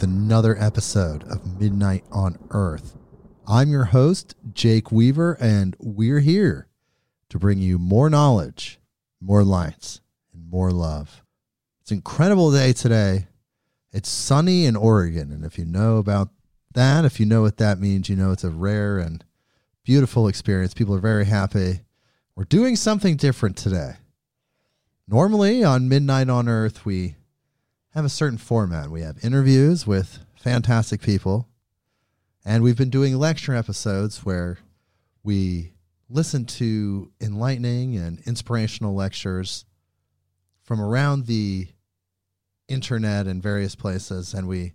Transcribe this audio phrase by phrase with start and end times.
[0.00, 2.96] with another episode of Midnight on Earth.
[3.46, 6.68] I'm your host, Jake Weaver, and we're here
[7.28, 8.80] to bring you more knowledge,
[9.20, 10.00] more lights,
[10.32, 11.22] and more love.
[11.82, 13.26] It's an incredible day today.
[13.92, 16.30] It's sunny in Oregon, and if you know about
[16.72, 19.22] that, if you know what that means, you know it's a rare and
[19.84, 20.72] beautiful experience.
[20.72, 21.80] People are very happy.
[22.34, 23.96] We're doing something different today.
[25.06, 27.16] Normally on Midnight on Earth, we
[27.94, 28.90] have a certain format.
[28.90, 31.48] We have interviews with fantastic people,
[32.44, 34.58] and we've been doing lecture episodes where
[35.22, 35.72] we
[36.08, 39.64] listen to enlightening and inspirational lectures
[40.62, 41.68] from around the
[42.68, 44.72] internet and various places, and we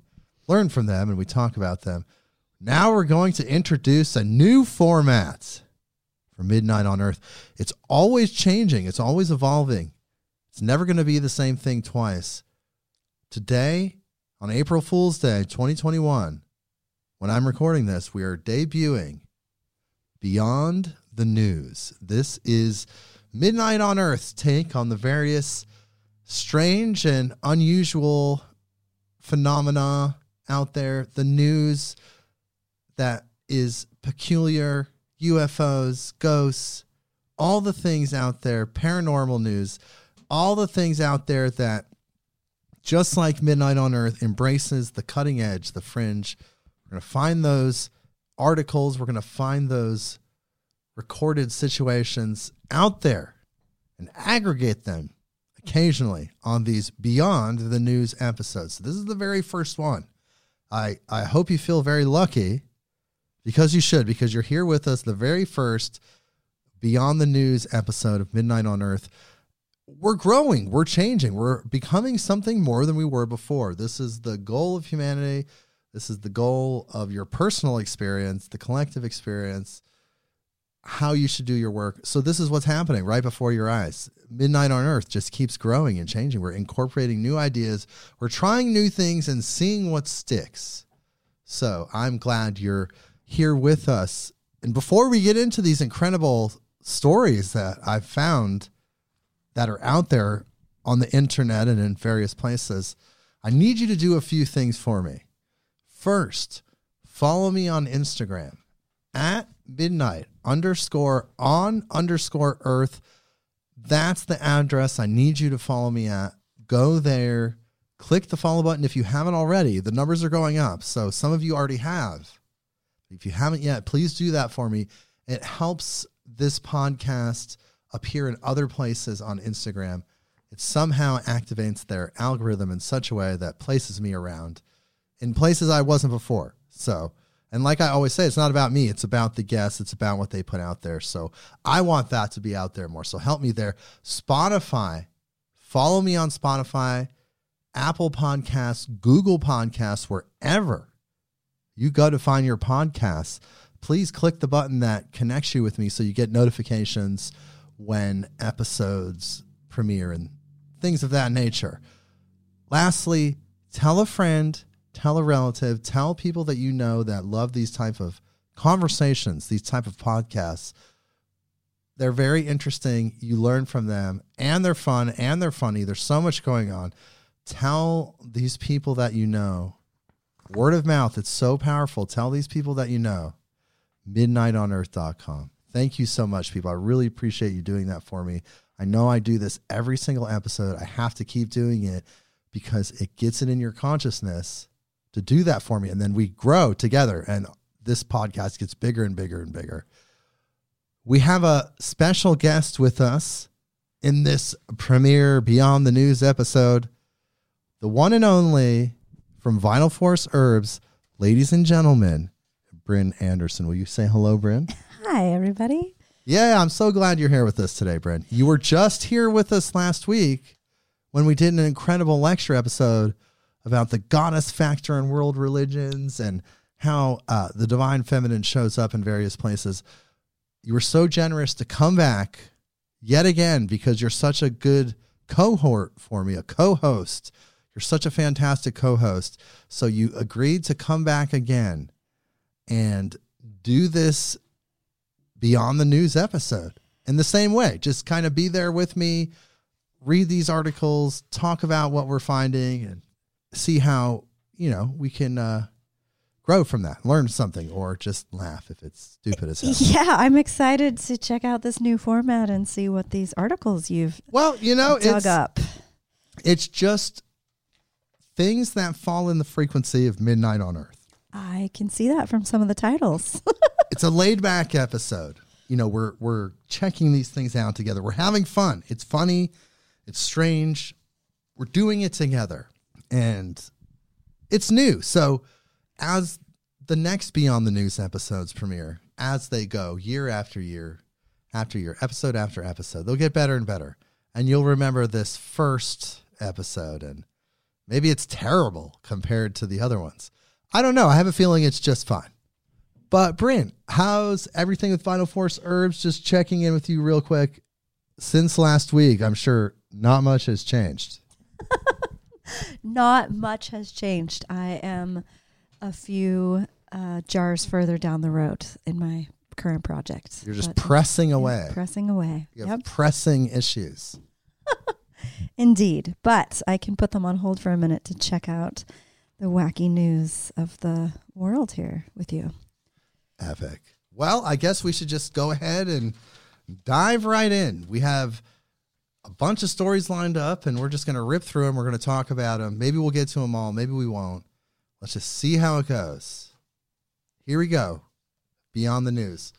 [0.48, 2.06] learn from them and we talk about them.
[2.60, 5.62] Now we're going to introduce a new format
[6.36, 7.54] for Midnight on Earth.
[7.58, 9.94] It's always changing, it's always evolving.
[10.50, 12.44] It's never going to be the same thing twice.
[13.36, 13.98] Today,
[14.40, 16.42] on April Fool's Day 2021,
[17.20, 19.20] when I'm recording this, we are debuting
[20.22, 21.94] Beyond the News.
[22.02, 22.88] This is
[23.34, 25.66] Midnight on Earth's take on the various
[26.24, 28.42] strange and unusual
[29.20, 30.16] phenomena
[30.48, 31.98] out there, the news
[32.96, 34.88] that is peculiar,
[35.22, 36.86] UFOs, ghosts,
[37.38, 39.78] all the things out there, paranormal news,
[40.30, 41.88] all the things out there that
[42.86, 46.38] just like Midnight on Earth embraces the cutting edge, the fringe.
[46.86, 47.90] We're going to find those
[48.38, 50.20] articles, we're going to find those
[50.96, 53.36] recorded situations out there
[53.98, 55.10] and aggregate them
[55.58, 58.76] occasionally on these beyond the news episodes.
[58.76, 60.08] So this is the very first one.
[60.72, 62.62] I I hope you feel very lucky
[63.44, 66.00] because you should because you're here with us the very first
[66.80, 69.10] beyond the news episode of Midnight on Earth
[69.88, 73.76] we're growing, we're changing, we're becoming something more than we were before.
[73.76, 75.48] This is the goal of humanity.
[75.94, 79.82] This is the goal of your personal experience, the collective experience,
[80.84, 82.02] how you should do your work.
[82.04, 84.10] So, this is what's happening right before your eyes.
[84.30, 86.42] Midnight on Earth just keeps growing and changing.
[86.42, 87.88] We're incorporating new ideas,
[88.20, 90.86] we're trying new things and seeing what sticks.
[91.44, 92.90] So, I'm glad you're
[93.24, 94.32] here with us.
[94.62, 96.52] And before we get into these incredible
[96.82, 98.70] stories that I've found,
[99.56, 100.46] that are out there
[100.84, 102.96] on the internet and in various places,
[103.44, 105.24] I need you to do a few things for me.
[105.88, 106.62] First,
[107.06, 108.58] follow me on Instagram
[109.14, 113.02] at midnight underscore on underscore earth.
[113.78, 116.34] That's the address I need you to follow me at.
[116.68, 117.58] Go there,
[117.98, 119.80] click the follow button if you haven't already.
[119.80, 120.84] The numbers are going up.
[120.84, 122.40] So some of you already have.
[123.10, 124.88] If you haven't yet, please do that for me.
[125.28, 127.58] It helps this podcast
[127.94, 130.04] appear in other places on Instagram,
[130.52, 134.62] it somehow activates their algorithm in such a way that places me around
[135.20, 136.56] in places I wasn't before.
[136.70, 137.14] So,
[137.52, 140.18] and like I always say, it's not about me, it's about the guests, it's about
[140.18, 141.00] what they put out there.
[141.00, 141.32] So,
[141.64, 143.04] I want that to be out there more.
[143.04, 143.76] So, help me there.
[144.04, 145.08] Spotify,
[145.58, 147.10] follow me on Spotify,
[147.74, 150.90] Apple Podcasts, Google Podcasts, wherever
[151.76, 153.40] you go to find your podcasts.
[153.82, 157.32] Please click the button that connects you with me so you get notifications
[157.78, 160.30] when episodes premiere and
[160.80, 161.82] things of that nature.
[162.70, 163.38] Lastly,
[163.72, 164.64] tell a friend,
[164.94, 168.22] tell a relative, tell people that you know that love these type of
[168.56, 170.74] conversations, these type of podcasts.
[171.98, 173.14] They're very interesting.
[173.20, 175.84] You learn from them and they're fun and they're funny.
[175.84, 176.94] There's so much going on.
[177.46, 179.76] Tell these people that you know.
[180.52, 182.06] Word of mouth, it's so powerful.
[182.06, 183.34] Tell these people that you know.
[184.10, 185.52] Midnightonearth.com.
[185.76, 186.72] Thank you so much, people.
[186.72, 188.44] I really appreciate you doing that for me.
[188.80, 190.78] I know I do this every single episode.
[190.78, 192.06] I have to keep doing it
[192.54, 194.70] because it gets it in your consciousness
[195.12, 195.90] to do that for me.
[195.90, 197.46] And then we grow together, and
[197.84, 199.86] this podcast gets bigger and bigger and bigger.
[201.04, 203.50] We have a special guest with us
[204.02, 206.88] in this premiere Beyond the News episode,
[207.82, 208.94] the one and only
[209.40, 210.80] from Vital Force Herbs,
[211.18, 212.32] ladies and gentlemen,
[212.88, 213.68] Brynn Anderson.
[213.68, 214.74] Will you say hello, Brynn?
[215.08, 215.94] Hi, everybody.
[216.26, 218.26] Yeah, I'm so glad you're here with us today, Brynn.
[218.32, 220.58] You were just here with us last week
[221.12, 223.14] when we did an incredible lecture episode
[223.64, 226.42] about the goddess factor in world religions and
[226.78, 229.84] how uh, the divine feminine shows up in various places.
[230.64, 232.40] You were so generous to come back
[233.00, 234.96] yet again because you're such a good
[235.28, 237.32] cohort for me, a co-host.
[237.76, 239.40] You're such a fantastic co-host.
[239.70, 241.92] So you agreed to come back again
[242.68, 243.16] and
[243.62, 244.36] do this
[245.46, 247.78] beyond the news episode in the same way.
[247.78, 249.30] Just kind of be there with me,
[250.02, 253.04] read these articles, talk about what we're finding, and
[253.54, 254.24] see how
[254.58, 255.68] you know we can uh,
[256.42, 259.74] grow from that, learn something, or just laugh if it's stupid as hell.
[259.78, 264.20] Yeah, I'm excited to check out this new format and see what these articles you've
[264.32, 265.60] Well, you know, dug it's up.
[266.44, 267.22] it's just
[268.36, 271.05] things that fall in the frequency of midnight on Earth.
[271.36, 273.42] I can see that from some of the titles.
[273.92, 275.38] it's a laid back episode.
[275.68, 278.02] You know, we're we're checking these things out together.
[278.02, 278.84] We're having fun.
[278.88, 279.52] It's funny,
[280.08, 280.96] it's strange.
[281.58, 282.68] We're doing it together.
[283.12, 283.62] And
[284.50, 285.02] it's new.
[285.02, 285.42] So
[286.00, 286.40] as
[286.86, 291.02] the next Beyond the News episodes premiere, as they go year after year
[291.54, 293.98] after year, episode after episode, they'll get better and better.
[294.34, 297.26] And you'll remember this first episode and
[297.88, 300.32] maybe it's terrible compared to the other ones.
[300.74, 301.08] I don't know.
[301.08, 302.30] I have a feeling it's just fine.
[303.10, 306.02] But Brynn, how's everything with Vital Force Herbs?
[306.02, 307.62] Just checking in with you real quick.
[308.20, 311.20] Since last week, I'm sure not much has changed.
[312.84, 314.46] Not much has changed.
[314.50, 315.24] I am
[315.82, 319.28] a few uh, jars further down the road in my
[319.58, 320.44] current project.
[320.46, 321.70] You're just But- pressing away.
[321.74, 322.48] pressing away.
[322.54, 324.20] You have Yep, pressing issues.
[325.58, 326.16] indeed.
[326.24, 328.84] But I can put them on hold for a minute to check out
[329.40, 332.52] the wacky news of the world here with you.
[333.40, 333.82] Epic.
[334.14, 336.14] Well, I guess we should just go ahead and
[336.86, 337.86] dive right in.
[337.90, 338.42] We have
[339.26, 341.76] a bunch of stories lined up, and we're just going to rip through them.
[341.76, 342.78] We're going to talk about them.
[342.78, 343.74] Maybe we'll get to them all.
[343.74, 344.46] Maybe we won't.
[345.02, 346.54] Let's just see how it goes.
[347.46, 348.04] Here we go.
[348.74, 349.52] Beyond the news.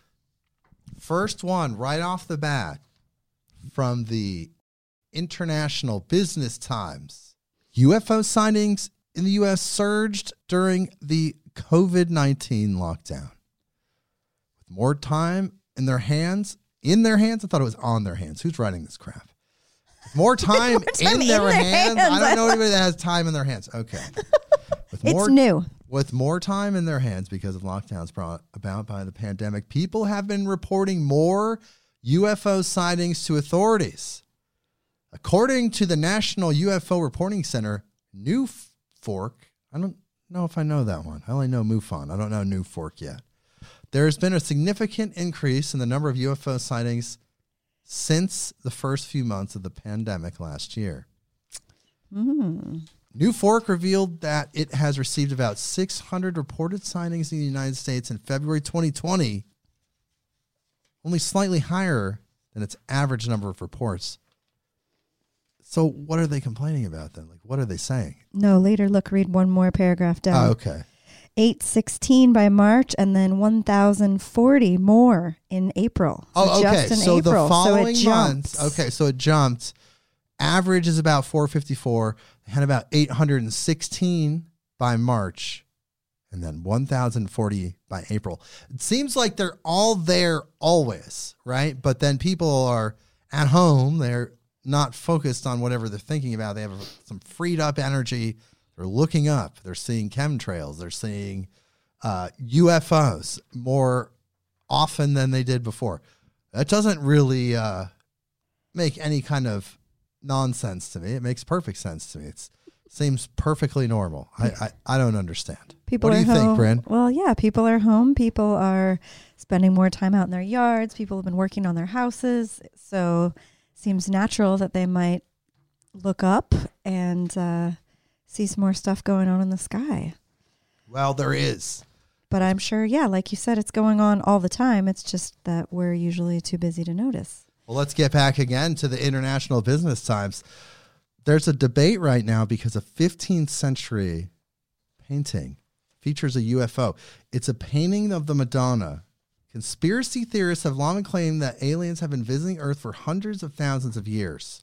[0.99, 2.81] First one, right off the bat,
[3.73, 4.51] from the
[5.13, 7.35] International Business Times.
[7.77, 9.61] UFO sightings in the U.S.
[9.63, 13.31] surged during the COVID 19 lockdown.
[14.59, 18.15] With more time in their hands, in their hands, I thought it was on their
[18.17, 18.43] hands.
[18.43, 19.29] Who's writing this crap?
[20.05, 21.99] With more time, time in, in their, their hands.
[21.99, 22.15] hands.
[22.15, 23.69] I don't know anybody that has time in their hands.
[23.75, 23.99] Okay.
[24.93, 25.65] With It's new.
[25.89, 30.05] with more time in their hands because of lockdowns brought about by the pandemic, people
[30.05, 31.59] have been reporting more
[32.07, 34.23] UFO sightings to authorities.
[35.13, 37.85] According to the National UFO Reporting Center,
[38.15, 38.47] New
[39.07, 39.97] Fork, I don't
[40.29, 41.23] know if I know that one.
[41.29, 42.11] I only know MUFON.
[42.11, 43.23] I don't know NUFORC yet.
[43.93, 47.17] There has been a significant increase in the number of UFO sightings
[47.85, 51.07] since the first few months of the pandemic last year.
[52.13, 52.89] Mm.
[53.17, 58.19] NUFORC revealed that it has received about 600 reported sightings in the United States in
[58.19, 59.45] February 2020,
[61.05, 62.19] only slightly higher
[62.55, 64.19] than its average number of reports.
[65.69, 67.29] So, what are they complaining about then?
[67.29, 68.15] Like, what are they saying?
[68.33, 70.47] No, later look, read one more paragraph down.
[70.47, 70.83] Oh, okay.
[71.37, 76.29] 816 by March and then 1,040 more in April.
[76.35, 76.73] So Oh, okay.
[76.73, 77.43] Just in So April.
[77.43, 78.57] the following so jumped.
[78.63, 79.75] okay, so it jumped.
[80.39, 82.17] Average is about 454.
[82.47, 84.47] They had about 816
[84.79, 85.65] by March,
[86.31, 88.41] and then 1,040 by April.
[88.73, 91.81] It seems like they're all there always, right?
[91.81, 92.97] But then people are
[93.33, 93.99] at home.
[93.99, 94.33] They're
[94.67, 96.57] not focused on whatever they're thinking about.
[96.57, 96.73] They have
[97.05, 98.37] some freed up energy.
[98.77, 99.59] They're looking up.
[99.63, 100.79] They're seeing chemtrails.
[100.79, 101.49] They're seeing
[102.03, 104.11] uh, UFOs more
[104.69, 106.03] often than they did before.
[106.53, 107.87] That doesn't really uh,
[108.75, 109.79] make any kind of
[110.23, 111.13] nonsense to me.
[111.13, 112.27] It makes perfect sense to me.
[112.27, 112.51] It
[112.89, 114.31] seems perfectly normal.
[114.39, 115.77] I, I, I don't understand.
[115.87, 116.59] People what do you think, home.
[116.59, 116.87] Brynn?
[116.87, 118.15] Well, yeah, people are home.
[118.15, 118.99] People are
[119.37, 120.95] spending more time out in their yards.
[120.95, 122.61] People have been working on their houses.
[122.75, 123.33] So
[123.77, 125.23] seems natural that they might
[125.93, 126.55] look up
[126.85, 127.73] and uh,
[128.27, 130.15] see some more stuff going on in the sky.
[130.89, 131.85] Well, there is.
[132.31, 134.89] But I'm sure, yeah, like you said, it's going on all the time.
[134.89, 137.45] It's just that we're usually too busy to notice.
[137.67, 140.43] Well, let's get back again to the International Business Times.
[141.25, 144.29] There's a debate right now because a 15th century
[145.07, 145.57] painting
[146.01, 146.97] features a UFO.
[147.33, 149.03] It's a painting of the Madonna.
[149.57, 153.97] Conspiracy theorists have long claimed that aliens have been visiting Earth for hundreds of thousands
[153.97, 154.63] of years.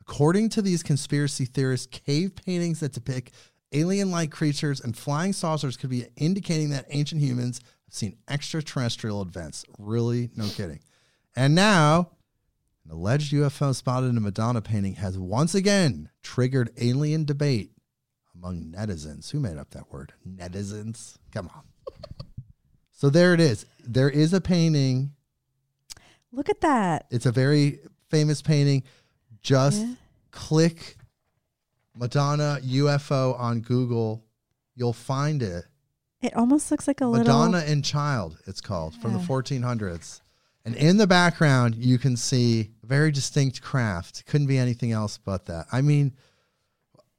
[0.00, 3.32] According to these conspiracy theorists, cave paintings that depict
[3.72, 9.20] alien like creatures and flying saucers could be indicating that ancient humans have seen extraterrestrial
[9.20, 9.64] events.
[9.80, 10.30] Really?
[10.36, 10.78] No kidding.
[11.34, 12.12] And now,
[12.84, 17.72] an alleged UFO spotted in a Madonna painting has once again triggered alien debate
[18.36, 19.32] among netizens.
[19.32, 20.12] Who made up that word?
[20.24, 21.16] Netizens?
[21.32, 21.62] Come on.
[22.92, 23.66] so there it is.
[23.86, 25.12] There is a painting.
[26.32, 27.06] Look at that.
[27.10, 28.82] It's a very famous painting.
[29.42, 29.94] Just Yeah.
[30.30, 30.96] click
[31.94, 34.24] Madonna UFO on Google,
[34.74, 35.64] you'll find it.
[36.22, 37.72] It almost looks like a Madonna little.
[37.72, 40.20] and Child, it's called, from the 1400s.
[40.64, 44.26] And in the background, you can see a very distinct craft.
[44.26, 45.66] Couldn't be anything else but that.
[45.72, 46.12] I mean,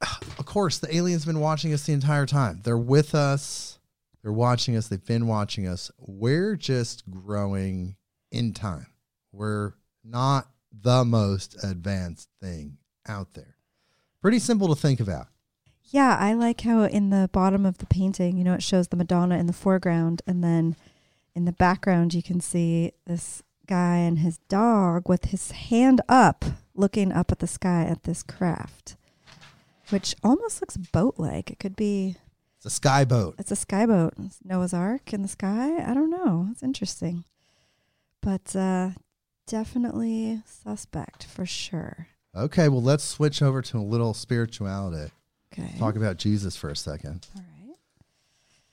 [0.00, 2.60] of course, the aliens been watching us the entire time.
[2.62, 3.78] They're with us.
[4.22, 4.88] They're watching us.
[4.88, 5.90] They've been watching us.
[5.98, 7.96] We're just growing
[8.30, 8.86] in time.
[9.32, 9.72] We're
[10.04, 13.56] not the most advanced thing out there.
[14.20, 15.26] Pretty simple to think about.
[15.84, 18.96] Yeah, I like how in the bottom of the painting, you know, it shows the
[18.96, 20.76] Madonna in the foreground, and then
[21.34, 26.44] in the background, you can see this guy and his dog with his hand up,
[26.74, 28.96] looking up at the sky at this craft,
[29.90, 31.50] which almost looks boat like.
[31.50, 32.16] It could be,
[32.64, 33.34] It's a sky boat.
[33.40, 35.78] it's a sky boat, It's Noah's Ark in the sky.
[35.84, 36.46] I don't know.
[36.52, 37.24] It's interesting.
[38.20, 38.90] But uh,
[39.48, 42.06] definitely suspect for sure.
[42.36, 45.10] Okay, well, let's switch over to a little spirituality.
[45.52, 45.76] Okay.
[45.76, 47.26] Talk about Jesus for a second.
[47.34, 47.74] All right.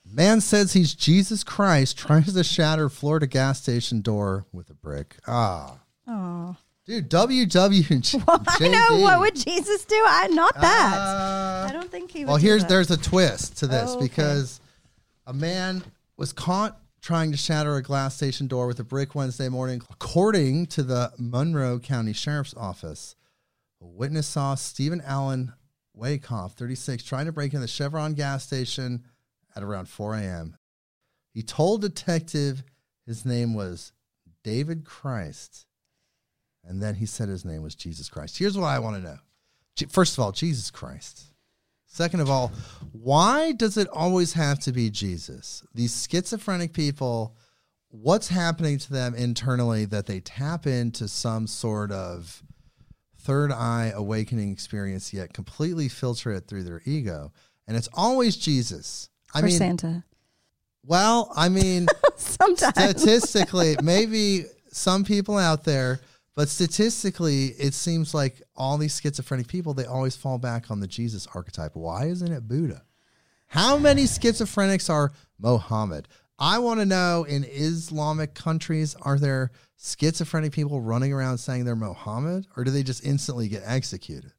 [0.06, 5.18] Man says he's Jesus Christ, tries to shatter Florida gas station door with a brick.
[5.28, 6.56] Ah, Oh.
[6.90, 8.24] Dude, WW.
[8.28, 9.02] Well, I know.
[9.02, 10.02] What would Jesus do?
[10.08, 10.98] I not that.
[10.98, 12.28] Uh, I don't think he would.
[12.30, 12.70] well, here's that.
[12.70, 14.08] there's a twist to this Oh, okay.
[14.08, 14.60] because
[15.28, 15.84] a man
[16.18, 20.66] was caught trying to shatter a glass station door with a brick Wednesday morning, according
[20.68, 23.16] to the Monroe County Sheriff's Office.
[23.82, 25.54] A witness saw Stephen Allen
[25.98, 29.04] Wakehoff, 36, trying to break in the Chevron gas station
[29.56, 30.58] at around 4 a.m.
[31.34, 32.64] He told detective
[33.06, 33.94] his name was
[34.44, 35.66] David Christ,
[36.70, 38.38] and then he said his name was Jesus Christ.
[38.38, 39.18] Here's what I want to know.
[39.90, 41.24] First of all, Jesus Christ.
[41.88, 42.52] Second of all,
[42.92, 45.64] why does it always have to be Jesus?
[45.74, 47.36] These schizophrenic people,
[47.90, 52.44] what's happening to them internally that they tap into some sort of
[53.18, 57.34] third eye awakening experience, yet completely filter it through their ego?
[57.68, 59.10] And it's always Jesus.
[59.34, 60.04] I or mean, Santa.
[60.86, 62.76] well, I mean, Sometimes.
[62.78, 66.02] statistically, maybe some people out there,
[66.36, 70.88] but statistically, it seems like all these schizophrenic people, they always fall back on the
[70.88, 71.76] Jesus archetype.
[71.76, 72.84] Why isn't it Buddha?
[73.48, 76.08] How many schizophrenics are Mohammed?
[76.38, 81.76] I want to know in Islamic countries, are there schizophrenic people running around saying they're
[81.76, 84.32] Mohammed, or do they just instantly get executed?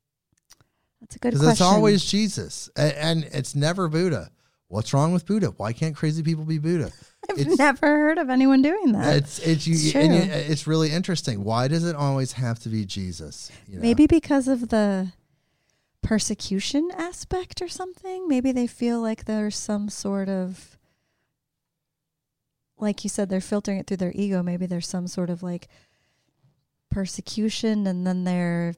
[1.00, 1.52] That's a good Because question.
[1.66, 4.30] it's always Jesus, a- and it's never Buddha.
[4.68, 5.48] What's wrong with Buddha?
[5.56, 6.92] Why can't crazy people be Buddha?
[7.30, 9.16] I've it's- never heard of anyone doing that.
[9.16, 11.44] It's it's you, It's and you- it's really interesting.
[11.44, 13.50] Why does it always have to be Jesus?
[13.68, 13.82] You know?
[13.82, 15.12] Maybe because of the
[16.02, 18.26] persecution aspect or something.
[18.28, 20.78] Maybe they feel like there's some sort of,
[22.78, 24.42] like you said, they're filtering it through their ego.
[24.42, 25.68] Maybe there's some sort of like
[26.90, 28.74] persecution and then they're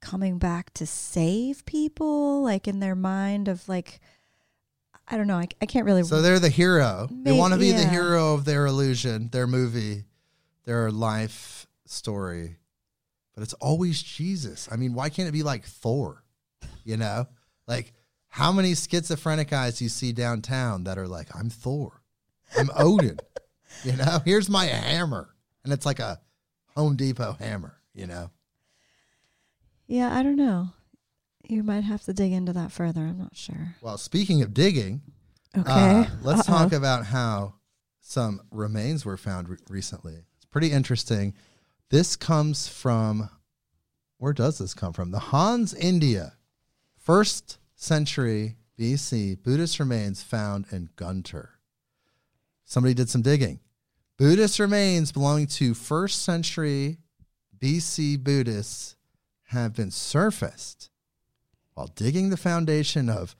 [0.00, 4.00] coming back to save people, like in their mind of like,
[5.06, 5.36] I don't know.
[5.36, 6.02] I, I can't really.
[6.02, 7.08] So they're the hero.
[7.10, 10.04] They want to be the hero of their illusion, their movie,
[10.64, 12.56] their life story.
[13.34, 14.68] But it's always Jesus.
[14.70, 16.24] I mean, why can't it be like Thor?
[16.84, 17.26] You know?
[17.66, 17.92] Like
[18.28, 22.02] how many schizophrenic guys you see downtown that are like, I'm Thor.
[22.58, 23.18] I'm Odin.
[23.84, 25.34] you know, here's my hammer.
[25.64, 26.20] And it's like a
[26.76, 28.30] Home Depot hammer, you know?
[29.86, 30.70] yeah, I don't know.
[31.48, 33.02] You might have to dig into that further.
[33.02, 33.76] I'm not sure.
[33.80, 35.02] Well, speaking of digging,
[35.56, 35.70] Okay.
[35.70, 36.58] Uh, let's Uh-oh.
[36.58, 37.54] talk about how
[38.00, 40.14] some remains were found re- recently.
[40.36, 41.32] It's pretty interesting.
[41.90, 43.30] This comes from
[44.18, 45.12] where does this come from?
[45.12, 46.32] The Hans, India,
[46.96, 51.50] first century BC Buddhist remains found in Guntur.
[52.64, 53.60] Somebody did some digging.
[54.18, 56.98] Buddhist remains belonging to first century
[57.56, 58.96] BC Buddhists
[59.50, 60.90] have been surfaced
[61.74, 63.36] while digging the foundation of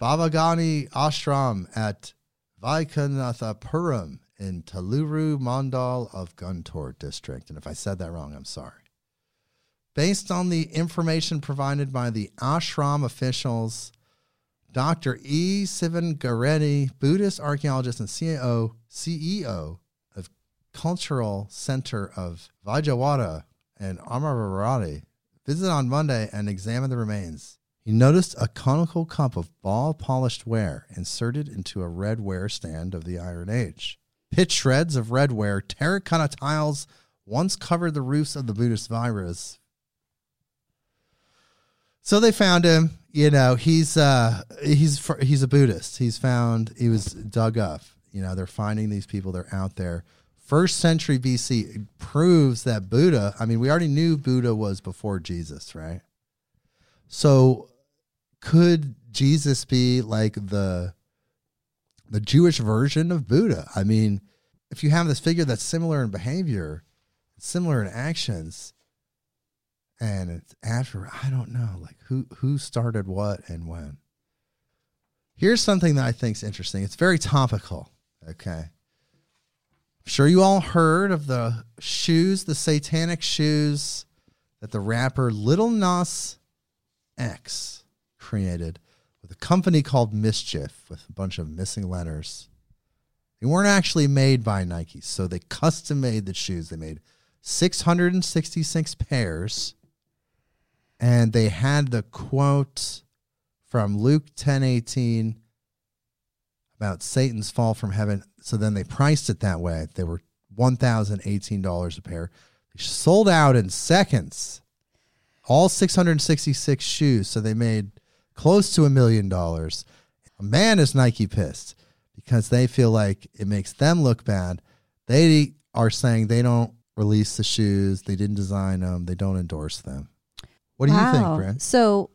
[0.00, 2.14] Babagani Ashram at
[2.62, 7.48] Vaikunathapuram in Taluru Mandal of Guntur district.
[7.48, 8.72] And if I said that wrong, I'm sorry.
[9.94, 13.92] Based on the information provided by the ashram officials,
[14.72, 15.20] Dr.
[15.22, 15.64] E.
[15.64, 16.18] Sivan
[16.98, 19.78] Buddhist archaeologist and CEO, CEO
[20.16, 20.30] of
[20.72, 23.44] Cultural Center of Vijayawada
[23.78, 25.02] and Amaravati,
[25.46, 27.58] visited on Monday and examined the remains.
[27.84, 32.94] He noticed a conical cup of ball polished ware inserted into a red ware stand
[32.94, 33.98] of the Iron Age.
[34.30, 36.86] Pitch shreds of red ware, terracotta tiles
[37.26, 39.58] once covered the roofs of the Buddhist viras.
[42.00, 42.98] So they found him.
[43.12, 45.98] You know, he's uh he's he's a Buddhist.
[45.98, 47.82] He's found he was dug up.
[48.12, 49.32] You know, they're finding these people.
[49.32, 50.04] They're out there.
[50.44, 55.74] First century BC proves that Buddha, I mean, we already knew Buddha was before Jesus,
[55.74, 56.02] right?
[57.08, 57.70] So
[58.40, 60.94] could Jesus be like the
[62.10, 63.68] the Jewish version of Buddha?
[63.74, 64.20] I mean,
[64.70, 66.84] if you have this figure that's similar in behavior,
[67.38, 68.74] similar in actions,
[70.00, 73.98] and it's after I don't know, like who who started what and when.
[75.36, 76.84] Here's something that I think is interesting.
[76.84, 77.90] It's very topical.
[78.28, 78.64] Okay.
[80.04, 84.04] I'm sure you all heard of the shoes, the satanic shoes
[84.60, 86.38] that the rapper Lil Nas
[87.16, 87.84] X
[88.18, 88.80] created
[89.22, 92.50] with a company called MSCHF with a bunch of missing letters.
[93.40, 96.68] They weren't actually made by Nike, so they custom made the shoes.
[96.68, 97.00] They made
[97.40, 99.74] 666 pairs
[101.00, 103.02] and they had the quote
[103.66, 105.36] from Luke 10:18
[106.76, 108.24] about Satan's fall from heaven.
[108.40, 109.86] So then they priced it that way.
[109.94, 110.20] They were
[110.56, 112.30] $1,018 a pair.
[112.74, 114.60] They sold out in seconds.
[115.46, 117.28] All 666 shoes.
[117.28, 117.90] So they made
[118.34, 119.84] close to a million dollars.
[120.40, 121.76] Man is Nike pissed
[122.14, 124.60] because they feel like it makes them look bad.
[125.06, 129.80] They are saying they don't release the shoes, they didn't design them, they don't endorse
[129.80, 130.08] them.
[130.76, 131.24] What do you think.
[131.24, 131.60] Brynn?
[131.60, 132.10] So,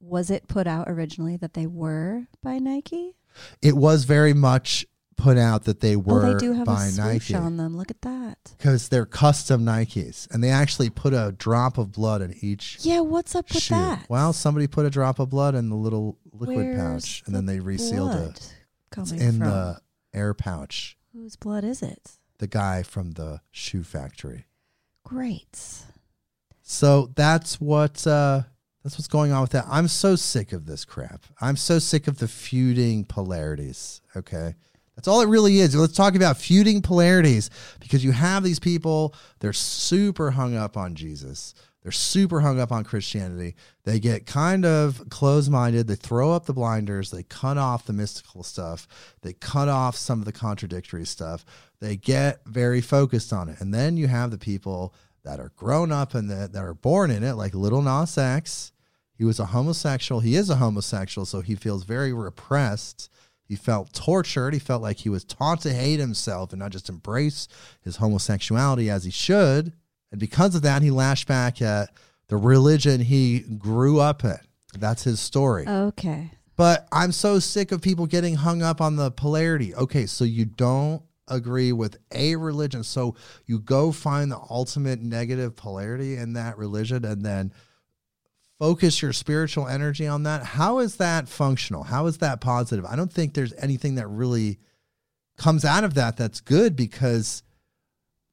[0.00, 3.14] was it put out originally that they were by Nike?
[3.62, 6.92] It was very much put out that they were oh, they do have by a
[6.92, 7.76] Nike on them.
[7.76, 8.38] Look at that.
[8.56, 13.00] because they're custom Nikes, and they actually put a drop of blood in each Yeah,
[13.00, 13.74] what's up with shoe.
[13.74, 14.08] that?
[14.08, 17.46] Well, somebody put a drop of blood in the little liquid Where's pouch, and then
[17.46, 18.54] they resealed it.
[18.96, 19.80] It's in from the
[20.14, 20.96] air pouch.
[21.12, 22.12] whose blood is it?
[22.38, 24.46] The guy from the shoe factory.
[25.04, 25.58] Great.
[26.62, 28.42] So that's what uh,
[28.82, 29.66] that's what's going on with that.
[29.68, 31.24] I'm so sick of this crap.
[31.40, 34.00] I'm so sick of the feuding polarities.
[34.16, 34.54] Okay.
[34.96, 35.76] That's all it really is.
[35.76, 40.96] Let's talk about feuding polarities because you have these people, they're super hung up on
[40.96, 41.54] Jesus.
[41.82, 43.54] They're super hung up on Christianity.
[43.84, 45.86] They get kind of closed minded.
[45.86, 47.12] They throw up the blinders.
[47.12, 48.88] They cut off the mystical stuff.
[49.22, 51.44] They cut off some of the contradictory stuff.
[51.80, 53.60] They get very focused on it.
[53.60, 54.92] And then you have the people
[55.28, 58.72] that are grown up and that, that are born in it, like Lil Nas X.
[59.12, 60.22] He was a homosexual.
[60.22, 63.10] He is a homosexual, so he feels very repressed.
[63.44, 64.54] He felt tortured.
[64.54, 67.46] He felt like he was taught to hate himself and not just embrace
[67.82, 69.74] his homosexuality as he should.
[70.10, 71.90] And because of that, he lashed back at
[72.28, 74.38] the religion he grew up in.
[74.78, 75.68] That's his story.
[75.68, 76.30] Okay.
[76.56, 79.74] But I'm so sick of people getting hung up on the polarity.
[79.74, 82.82] Okay, so you don't agree with a religion.
[82.84, 87.52] So you go find the ultimate negative polarity in that religion and then
[88.58, 90.42] focus your spiritual energy on that.
[90.42, 91.84] How is that functional?
[91.84, 92.84] How is that positive?
[92.84, 94.58] I don't think there's anything that really
[95.36, 97.42] comes out of that that's good because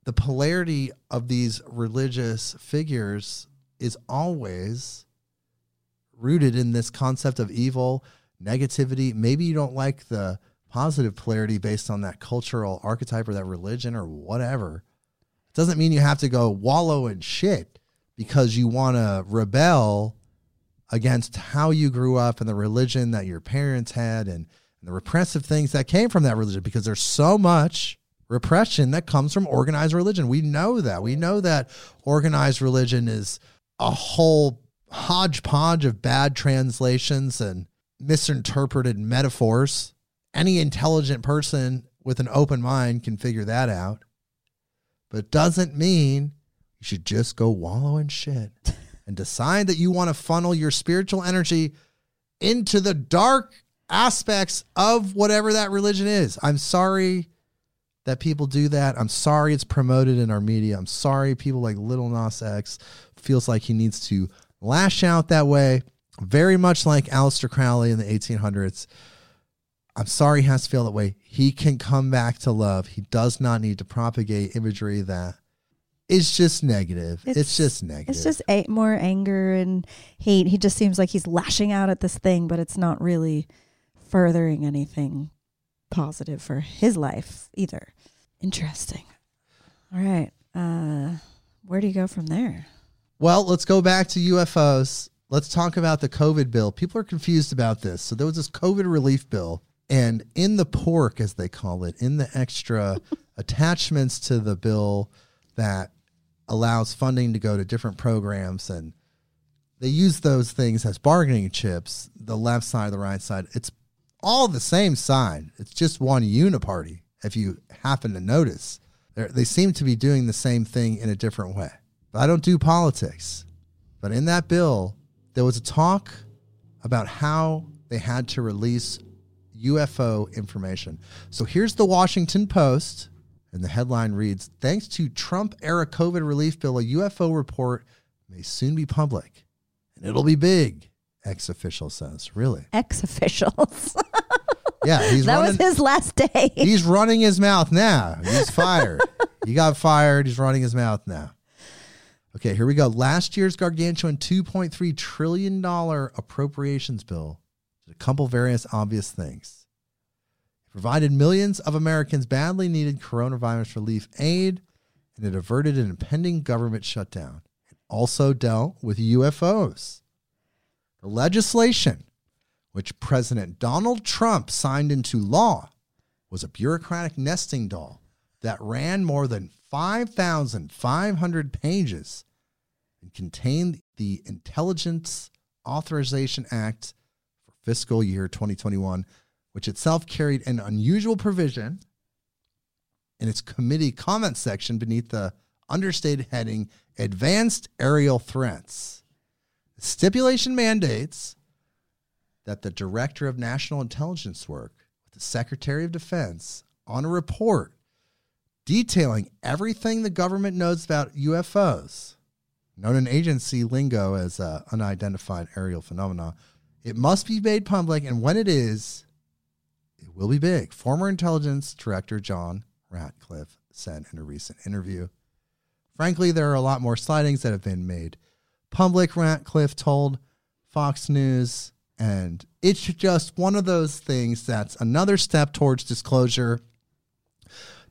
[0.05, 3.47] the polarity of these religious figures
[3.79, 5.05] is always
[6.17, 8.03] rooted in this concept of evil,
[8.41, 9.13] negativity.
[9.13, 10.39] Maybe you don't like the
[10.75, 14.83] positive polarity based on that cultural archetype or that religion or whatever.
[15.47, 17.79] It doesn't mean you have to go wallow in shit
[18.17, 20.17] because you want to rebel
[20.91, 24.47] against how you grew up and the religion that your parents had and,
[24.81, 29.07] and the repressive things that came from that religion because there's so much repression that
[29.07, 30.27] comes from organized religion.
[30.27, 31.01] We know that.
[31.01, 31.69] We know that
[32.03, 33.39] organized religion is
[33.79, 34.59] a whole
[34.91, 39.93] hodgepodge of bad translations and misinterpreted metaphors.
[40.36, 44.04] Any intelligent person with an open mind can figure that out.
[45.10, 46.34] But it doesn't mean
[46.80, 48.52] you should just go wallow in shit
[49.08, 51.74] and decide that you want to funnel your spiritual energy
[52.41, 53.54] into the dark
[53.89, 56.38] aspects of whatever that religion is.
[56.43, 57.30] I'm sorry
[58.06, 59.00] that people do that.
[59.00, 60.78] I'm sorry it's promoted in our media.
[60.78, 62.78] I'm sorry people like Lil Nas X
[63.17, 64.30] feels like he needs to
[64.62, 65.82] lash out that way,
[66.21, 68.88] very much like Aleister Crowley in the 1800s.
[69.95, 71.15] I'm sorry he has to feel that way.
[71.23, 72.88] He can come back to love.
[72.88, 75.36] He does not need to propagate imagery that
[76.10, 77.21] is just negative.
[77.25, 78.13] It's, It's- just negative.
[78.15, 80.47] It's just a- more anger and hate.
[80.47, 83.47] He just seems like he's lashing out at this thing, but it's not really
[84.10, 85.29] furthering anything
[85.89, 87.93] positive for his life either.
[88.41, 89.03] Interesting.
[89.93, 90.31] All right.
[90.53, 91.17] Uh,
[91.65, 92.67] where do you go from there?
[93.17, 95.10] Well, let's go back to UFOs.
[95.29, 96.71] Let's talk about the COVID bill.
[96.71, 98.01] People are confused about this.
[98.01, 102.02] So there was this COVID relief bill, and in the pork, as they call it,
[102.02, 102.98] in the extra
[103.38, 105.12] attachments to the bill
[105.56, 105.91] that
[106.48, 108.93] allows funding to go to different programs, and
[109.80, 112.10] they use those things as bargaining chips.
[112.15, 113.71] The left side, the right side, it's
[114.21, 115.52] all the same side.
[115.58, 117.02] It's just one uniparty.
[117.24, 118.80] If you happen to notice,
[119.13, 121.69] They're, they seem to be doing the same thing in a different way.
[122.12, 123.45] But I don't do politics.
[124.02, 124.95] But in that bill,
[125.34, 126.13] there was a talk
[126.84, 129.00] about how they had to release
[129.65, 130.99] UFO information.
[131.30, 133.10] So here's the Washington Post,
[133.51, 137.86] and the headline reads Thanks to Trump era COVID relief bill, a UFO report
[138.30, 139.45] may soon be public.
[139.97, 140.89] And it'll be big,
[141.23, 142.36] ex official says.
[142.36, 142.65] Really?
[142.73, 143.95] Ex officials.
[144.84, 145.58] Yeah, he's that running.
[145.58, 146.51] was his last day.
[146.56, 148.17] he's running his mouth now.
[148.23, 149.01] He's fired.
[149.45, 150.28] he got fired.
[150.28, 151.32] He's running his mouth now.
[152.36, 152.88] Okay, here we go.
[152.88, 157.39] Last year's gargantuan $2.3 trillion appropriations bill
[157.86, 159.65] did a couple various obvious things.
[160.67, 164.62] It provided millions of Americans badly needed coronavirus relief aid,
[165.17, 167.41] and it averted an impending government shutdown.
[167.69, 170.02] It also dealt with UFOs.
[171.02, 172.06] The legislation
[172.76, 175.69] which President Donald Trump signed into law,
[176.30, 178.02] was a bureaucratic nesting doll
[178.41, 182.26] that ran more than 5,500 pages
[183.02, 185.32] and contained the Intelligence
[185.65, 186.93] Authorization Act
[187.65, 189.06] fiscal year 2021,
[189.51, 191.80] which itself carried an unusual provision
[193.19, 195.34] in its committee comment section beneath the
[195.67, 199.04] understated heading Advanced Aerial Threats.
[199.75, 201.36] The stipulation mandates
[202.45, 204.73] that the Director of National Intelligence work
[205.06, 207.73] with the Secretary of Defense on a report
[208.65, 212.15] detailing everything the government knows about UFOs,
[212.78, 216.36] known in agency lingo as uh, unidentified aerial phenomena.
[216.86, 219.08] It must be made public, and when it is,
[219.98, 220.71] it will be big.
[220.71, 225.08] Former intelligence director John Ratcliffe said in a recent interview.
[225.98, 228.17] Frankly, there are a lot more sightings that have been made
[228.69, 230.19] public, Ratcliffe told
[230.69, 231.71] Fox News.
[231.98, 236.60] And it's just one of those things that's another step towards disclosure.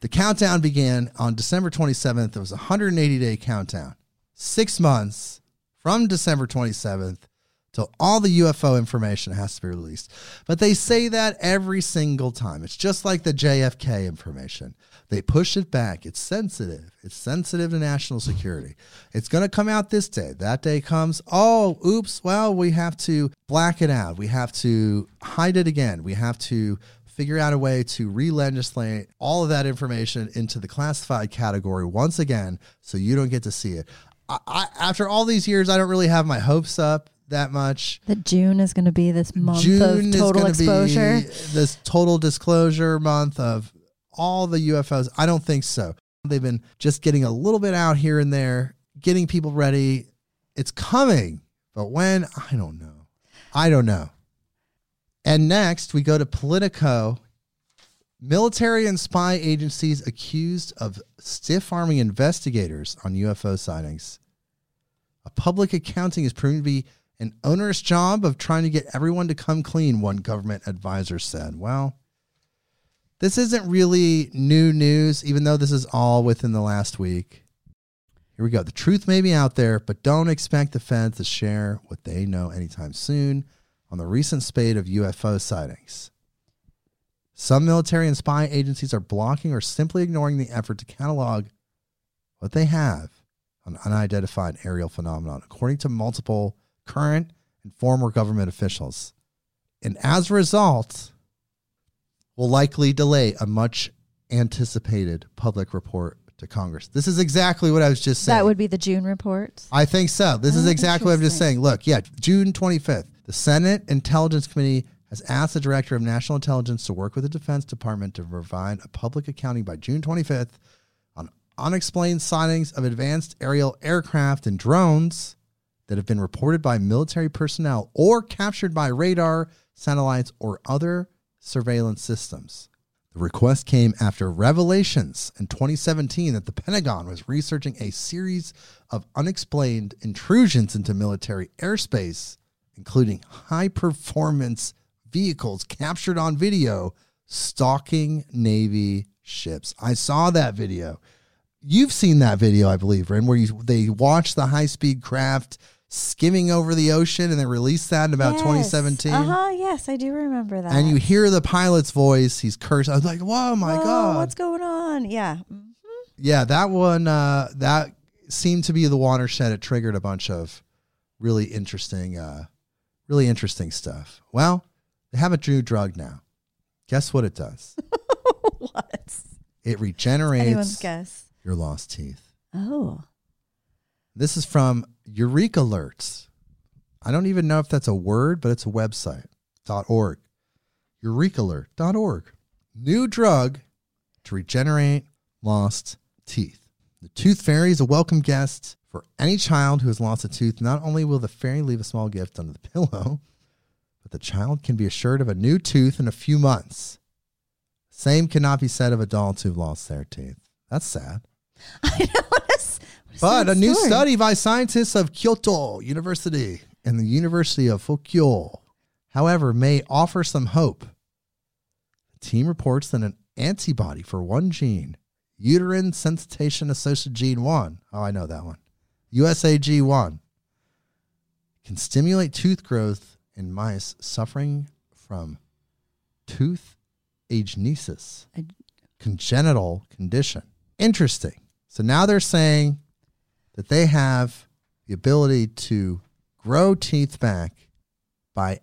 [0.00, 2.36] The countdown began on December 27th.
[2.36, 3.96] It was a 180 day countdown,
[4.34, 5.40] six months
[5.80, 7.18] from December 27th
[7.74, 10.10] till all the UFO information has to be released.
[10.46, 12.64] But they say that every single time.
[12.64, 14.74] It's just like the JFK information.
[15.10, 16.06] They push it back.
[16.06, 16.90] It's sensitive.
[17.02, 18.76] It's sensitive to national security.
[19.12, 20.32] It's going to come out this day.
[20.38, 21.20] That day comes.
[21.30, 22.24] Oh, oops.
[22.24, 24.16] Well, we have to black it out.
[24.16, 26.02] We have to hide it again.
[26.04, 30.66] We have to figure out a way to re-legislate all of that information into the
[30.66, 33.88] classified category once again so you don't get to see it.
[34.28, 38.00] I, I, after all these years, I don't really have my hopes up that much.
[38.06, 41.20] that June is going to be this month June of total exposure.
[41.20, 43.72] Be this total disclosure month of
[44.12, 45.08] all the UFOs.
[45.18, 45.94] I don't think so.
[46.24, 50.06] They've been just getting a little bit out here and there, getting people ready.
[50.56, 51.42] It's coming,
[51.74, 53.06] but when I don't know.
[53.52, 54.10] I don't know.
[55.24, 57.18] And next we go to Politico.
[58.20, 64.18] Military and spy agencies accused of stiff arming investigators on UFO sightings.
[65.26, 66.84] A public accounting is proving to be
[67.20, 71.58] an onerous job of trying to get everyone to come clean, one government advisor said.
[71.58, 71.96] Well,
[73.20, 77.44] this isn't really new news, even though this is all within the last week.
[78.36, 78.64] Here we go.
[78.64, 82.26] The truth may be out there, but don't expect the feds to share what they
[82.26, 83.44] know anytime soon
[83.90, 86.10] on the recent spate of UFO sightings.
[87.34, 91.46] Some military and spy agencies are blocking or simply ignoring the effort to catalog
[92.40, 93.10] what they have
[93.64, 97.30] on unidentified aerial phenomenon, according to multiple current
[97.62, 99.12] and former government officials.
[99.82, 101.12] And as a result,
[102.36, 103.90] will likely delay a much
[104.30, 106.88] anticipated public report to Congress.
[106.88, 108.36] This is exactly what I was just saying.
[108.36, 109.62] That would be the June report.
[109.70, 110.36] I think so.
[110.36, 111.60] This is Oh, exactly what I'm just saying.
[111.60, 116.84] Look, yeah, June 25th, the Senate Intelligence Committee has asked the Director of National Intelligence
[116.86, 120.50] to work with the Defense Department to provide a public accounting by June 25th
[121.14, 125.33] on unexplained sightings of advanced aerial aircraft and drones
[125.86, 132.02] that have been reported by military personnel or captured by radar, satellites, or other surveillance
[132.02, 132.68] systems.
[133.12, 138.52] The request came after revelations in 2017 that the Pentagon was researching a series
[138.90, 142.38] of unexplained intrusions into military airspace,
[142.76, 144.74] including high performance
[145.08, 146.92] vehicles captured on video
[147.26, 149.74] stalking Navy ships.
[149.80, 151.00] I saw that video.
[151.60, 155.58] You've seen that video, I believe, Ren, where you, they watch the high speed craft
[155.88, 159.50] skimming over the ocean and they released that in about 2017 Uh huh.
[159.54, 160.72] Yes, I do remember that.
[160.72, 162.40] and you hear the pilot's voice.
[162.40, 162.88] He's cursed.
[162.88, 165.04] I was like, "Whoa, my Whoa, god!" what's going on?
[165.10, 165.38] Yeah.
[165.52, 165.72] Mm.
[166.18, 167.06] yeah, that one.
[167.06, 167.94] Uh, that
[168.28, 169.52] seemed to be the watershed.
[169.52, 170.62] It triggered a bunch of
[171.20, 172.44] really interesting, uh,
[173.08, 174.20] really interesting stuff.
[174.32, 174.64] Well,
[175.12, 176.22] they have a new drug now.
[176.88, 177.76] Guess what it does?
[178.58, 179.14] what?
[179.62, 181.24] It regenerates Anyone's guess.
[181.42, 182.32] your lost teeth.
[182.52, 183.02] Oh.
[184.16, 186.28] This is from Eureka Alerts.
[187.02, 189.26] I don't even know if that's a word, but it's a website.
[189.88, 190.18] .org.
[191.04, 192.32] EurekAlert.org.
[192.74, 193.60] New drug
[194.24, 195.04] to regenerate
[195.42, 196.66] lost teeth.
[197.02, 200.60] The tooth fairy is a welcome guest for any child who has lost a tooth.
[200.60, 203.20] Not only will the fairy leave a small gift under the pillow,
[204.02, 206.98] but the child can be assured of a new tooth in a few months.
[207.90, 210.38] Same cannot be said of adults who've lost their teeth.
[210.70, 211.20] That's sad.
[211.82, 212.20] I know.
[212.28, 213.88] What a, s- what But a new story.
[213.88, 218.58] study by scientists of Kyoto University and the University of Fukui,
[219.10, 220.84] however, may offer some hope.
[222.12, 224.96] The team reports that an antibody for one gene,
[225.38, 228.58] uterine sensitization associated gene 1, oh, I know that one,
[229.12, 230.18] USAG1,
[231.64, 235.38] can stimulate tooth growth in mice suffering from
[236.26, 236.76] tooth
[237.30, 238.54] agenesis, Ag-
[238.98, 240.42] congenital condition.
[240.78, 241.40] Interesting.
[241.68, 242.78] So now they're saying
[243.54, 244.46] that they have
[244.86, 246.00] the ability to
[246.38, 247.52] grow teeth back
[248.34, 248.60] by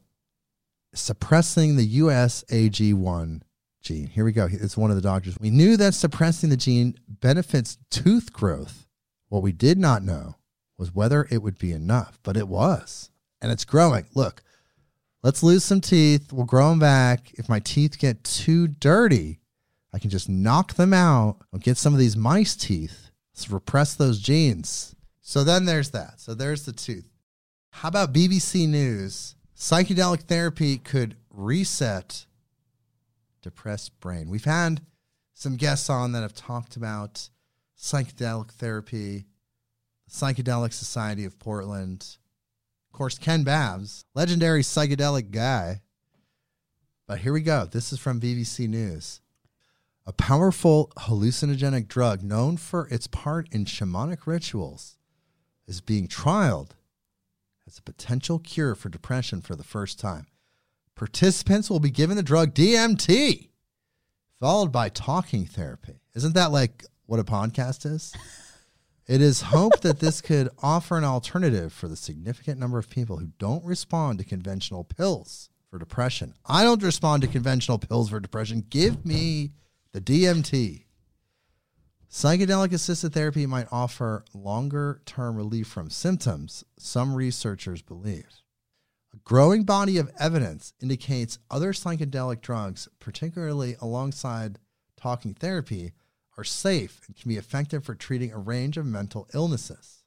[0.93, 3.41] suppressing the USAG1
[3.81, 4.07] gene.
[4.07, 4.47] Here we go.
[4.51, 5.37] It's one of the doctors.
[5.39, 8.85] We knew that suppressing the gene benefits tooth growth.
[9.29, 10.35] What we did not know
[10.77, 13.09] was whether it would be enough, but it was.
[13.41, 14.05] And it's growing.
[14.13, 14.43] Look,
[15.23, 16.31] let's lose some teeth.
[16.33, 17.31] We'll grow them back.
[17.35, 19.39] If my teeth get too dirty,
[19.93, 21.37] I can just knock them out.
[21.53, 23.10] I'll get some of these mice teeth.
[23.33, 24.95] Let's repress those genes.
[25.21, 26.19] So then there's that.
[26.19, 27.09] So there's the tooth.
[27.71, 29.35] How about BBC News?
[29.55, 32.25] Psychedelic therapy could reset
[33.41, 34.29] depressed brain.
[34.29, 34.81] We've had
[35.33, 37.29] some guests on that have talked about
[37.77, 39.25] psychedelic therapy,
[40.09, 42.17] Psychedelic Society of Portland.
[42.87, 45.81] Of course, Ken Babbs, legendary psychedelic guy.
[47.07, 47.65] But here we go.
[47.65, 49.21] This is from BBC News.
[50.05, 54.97] A powerful hallucinogenic drug known for its part in shamanic rituals
[55.67, 56.71] is being trialed
[57.67, 60.25] as a potential cure for depression for the first time.
[60.95, 63.49] Participants will be given the drug DMT,
[64.39, 66.01] followed by talking therapy.
[66.15, 68.15] Isn't that like what a podcast is?
[69.07, 73.17] It is hoped that this could offer an alternative for the significant number of people
[73.17, 76.33] who don't respond to conventional pills for depression.
[76.45, 78.65] I don't respond to conventional pills for depression.
[78.69, 79.51] Give me
[79.93, 80.85] the DMT.
[82.09, 88.41] Psychedelic assisted therapy might offer longer term relief from symptoms, some researchers believe.
[89.13, 94.59] A growing body of evidence indicates other psychedelic drugs, particularly alongside
[94.95, 95.91] talking therapy,
[96.37, 100.03] are safe and can be effective for treating a range of mental illnesses.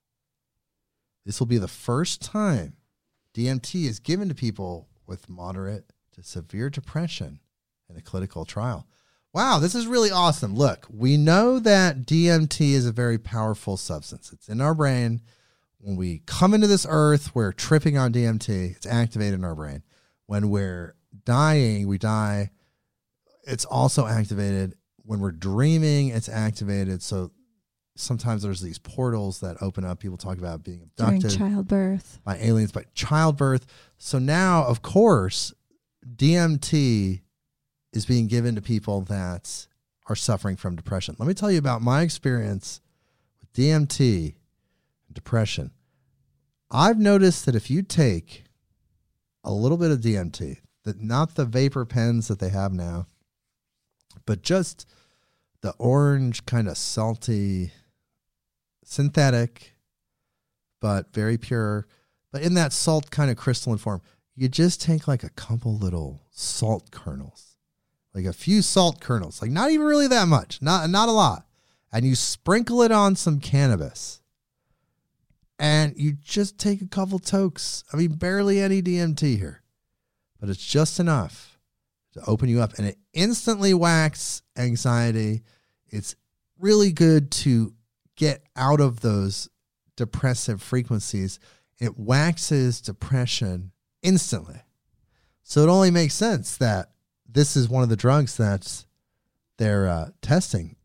[1.27, 2.77] This will be the first time
[3.35, 7.41] DMT is given to people with moderate to severe depression
[7.91, 8.87] in a clinical trial.
[9.35, 10.55] Wow, this is really awesome.
[10.55, 14.33] Look, we know that DMT is a very powerful substance.
[14.33, 15.23] It's in our brain.
[15.79, 18.77] When we come into this earth, we're tripping on DMT.
[18.77, 19.83] It's activated in our brain.
[20.27, 20.95] When we're
[21.25, 22.53] dying, we die.
[23.43, 24.77] It's also activated.
[25.03, 27.03] When we're dreaming, it's activated.
[27.03, 27.33] So
[27.97, 29.99] sometimes there's these portals that open up.
[29.99, 32.21] People talk about being abducted during childbirth.
[32.25, 33.67] by aliens, by childbirth.
[33.99, 35.53] So now, of course,
[36.07, 37.23] DMT
[37.95, 39.67] is being given to people that
[40.07, 41.17] are suffering from depression.
[41.19, 42.81] Let me tell you about my experience
[43.41, 44.35] with DMT
[45.07, 45.71] and depression.
[46.71, 48.45] I've noticed that if you take
[49.45, 53.07] a little bit of DMT, that not the vapor pens that they have now,
[54.27, 54.87] but just
[55.61, 57.73] the orange kind of salty
[58.85, 59.75] synthetic
[60.79, 61.87] but very pure
[62.31, 64.03] but in that salt kind of crystalline form
[64.37, 67.54] you just take like a couple little salt kernels
[68.15, 71.47] like a few salt kernels like not even really that much not not a lot.
[71.93, 74.21] And you sprinkle it on some cannabis.
[75.61, 77.85] And you just take a couple tokes.
[77.93, 79.63] I mean barely any dmt here
[80.41, 81.59] but it's just enough
[82.13, 82.75] to open you up.
[82.79, 85.43] And it instantly whacks anxiety.
[85.89, 86.17] It's
[86.59, 87.73] really good to
[88.17, 89.49] get out of those
[89.97, 91.39] depressive frequencies.
[91.81, 93.73] It waxes depression
[94.03, 94.61] instantly.
[95.43, 96.91] So it only makes sense that
[97.35, 98.85] this is one of the drugs that
[99.59, 100.77] they're uh, testing.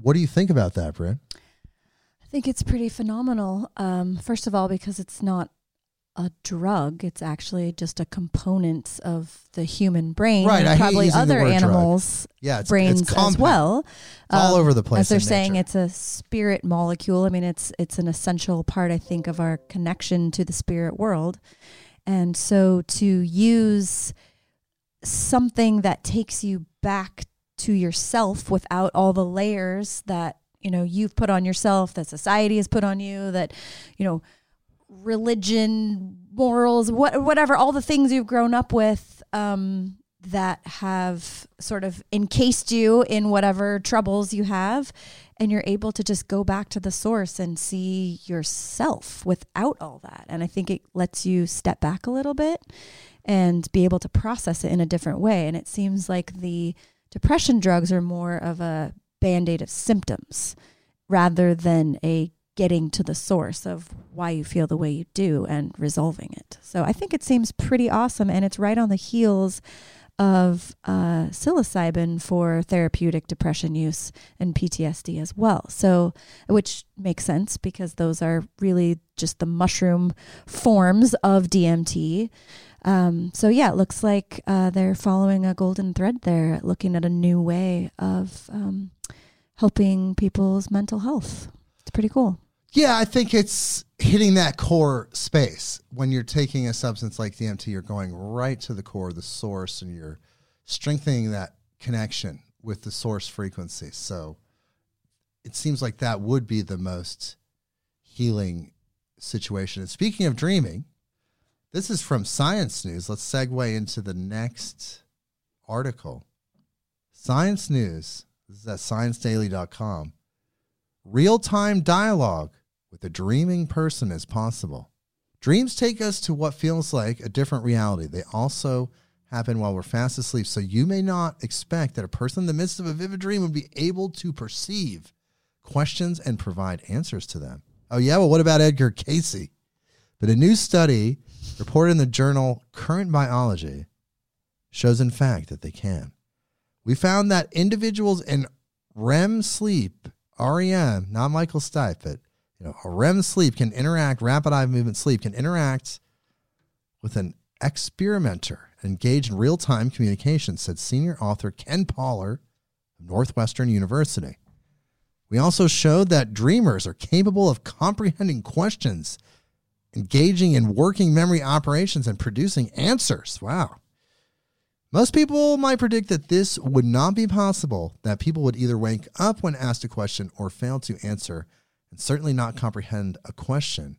[0.00, 1.18] What do you think about that, Brynn?
[1.34, 3.70] I think it's pretty phenomenal.
[3.76, 5.50] Um, first of all, because it's not
[6.16, 10.46] a drug; it's actually just a component of the human brain.
[10.46, 11.62] Right, and I probably other word drug.
[11.62, 13.84] animals' Yeah, it's, brains it's as well.
[13.86, 15.00] It's all Um, over the place.
[15.02, 15.60] As they're in saying, nature.
[15.60, 17.24] it's a spirit molecule.
[17.24, 20.98] I mean, it's it's an essential part, I think, of our connection to the spirit
[20.98, 21.38] world.
[22.06, 24.12] And so to use
[25.02, 27.24] something that takes you back
[27.58, 32.56] to yourself without all the layers that you know you've put on yourself that society
[32.56, 33.52] has put on you that
[33.96, 34.22] you know
[34.88, 41.84] religion morals what whatever all the things you've grown up with um, that have sort
[41.84, 44.92] of encased you in whatever troubles you have
[45.38, 50.00] and you're able to just go back to the source and see yourself without all
[50.02, 50.24] that.
[50.28, 52.60] And i think it lets you step back a little bit
[53.28, 56.74] and be able to process it in a different way and it seems like the
[57.10, 60.56] depression drugs are more of a band-aid of symptoms
[61.08, 65.46] rather than a getting to the source of why you feel the way you do
[65.46, 66.58] and resolving it.
[66.60, 69.62] So I think it seems pretty awesome and it's right on the heels
[70.18, 74.10] of uh, psilocybin for therapeutic depression use
[74.40, 75.66] and PTSD as well.
[75.68, 76.12] So,
[76.48, 80.12] which makes sense because those are really just the mushroom
[80.44, 82.30] forms of DMT.
[82.84, 87.04] Um, so, yeah, it looks like uh, they're following a golden thread there, looking at
[87.04, 88.90] a new way of um,
[89.56, 91.48] helping people's mental health.
[91.80, 92.38] It's pretty cool.
[92.72, 95.80] Yeah, I think it's hitting that core space.
[95.90, 99.82] When you're taking a substance like DMT, you're going right to the core, the source,
[99.82, 100.20] and you're
[100.64, 103.90] strengthening that connection with the source frequency.
[103.92, 104.36] So
[105.44, 107.36] it seems like that would be the most
[108.02, 108.72] healing
[109.18, 109.80] situation.
[109.82, 110.84] And speaking of dreaming,
[111.72, 113.08] this is from Science News.
[113.08, 115.02] Let's segue into the next
[115.68, 116.26] article.
[117.12, 120.12] Science News, this is at sciencedaily.com.
[121.04, 122.52] Real time dialogue
[122.90, 124.90] with a dreaming person is possible.
[125.40, 128.06] Dreams take us to what feels like a different reality.
[128.06, 128.90] They also
[129.30, 130.46] happen while we're fast asleep.
[130.46, 133.42] So you may not expect that a person in the midst of a vivid dream
[133.42, 135.12] would be able to perceive
[135.62, 137.62] questions and provide answers to them.
[137.90, 138.16] Oh, yeah.
[138.16, 139.48] Well, what about Edgar Cayce?
[140.20, 141.18] But a new study
[141.58, 143.86] reported in the journal Current Biology
[144.70, 146.12] shows, in fact, that they can.
[146.84, 148.46] We found that individuals in
[148.94, 152.18] REM sleep, REM, not Michael Stipe, but
[152.58, 156.00] you know, a REM sleep can interact, rapid eye movement sleep can interact
[157.02, 162.38] with an experimenter engaged in real time communication, said senior author Ken Paller
[162.98, 164.38] of Northwestern University.
[165.30, 169.18] We also showed that dreamers are capable of comprehending questions,
[169.96, 173.40] engaging in working memory operations, and producing answers.
[173.40, 173.76] Wow.
[174.90, 179.06] Most people might predict that this would not be possible, that people would either wake
[179.18, 181.46] up when asked a question or fail to answer,
[181.90, 183.98] and certainly not comprehend a question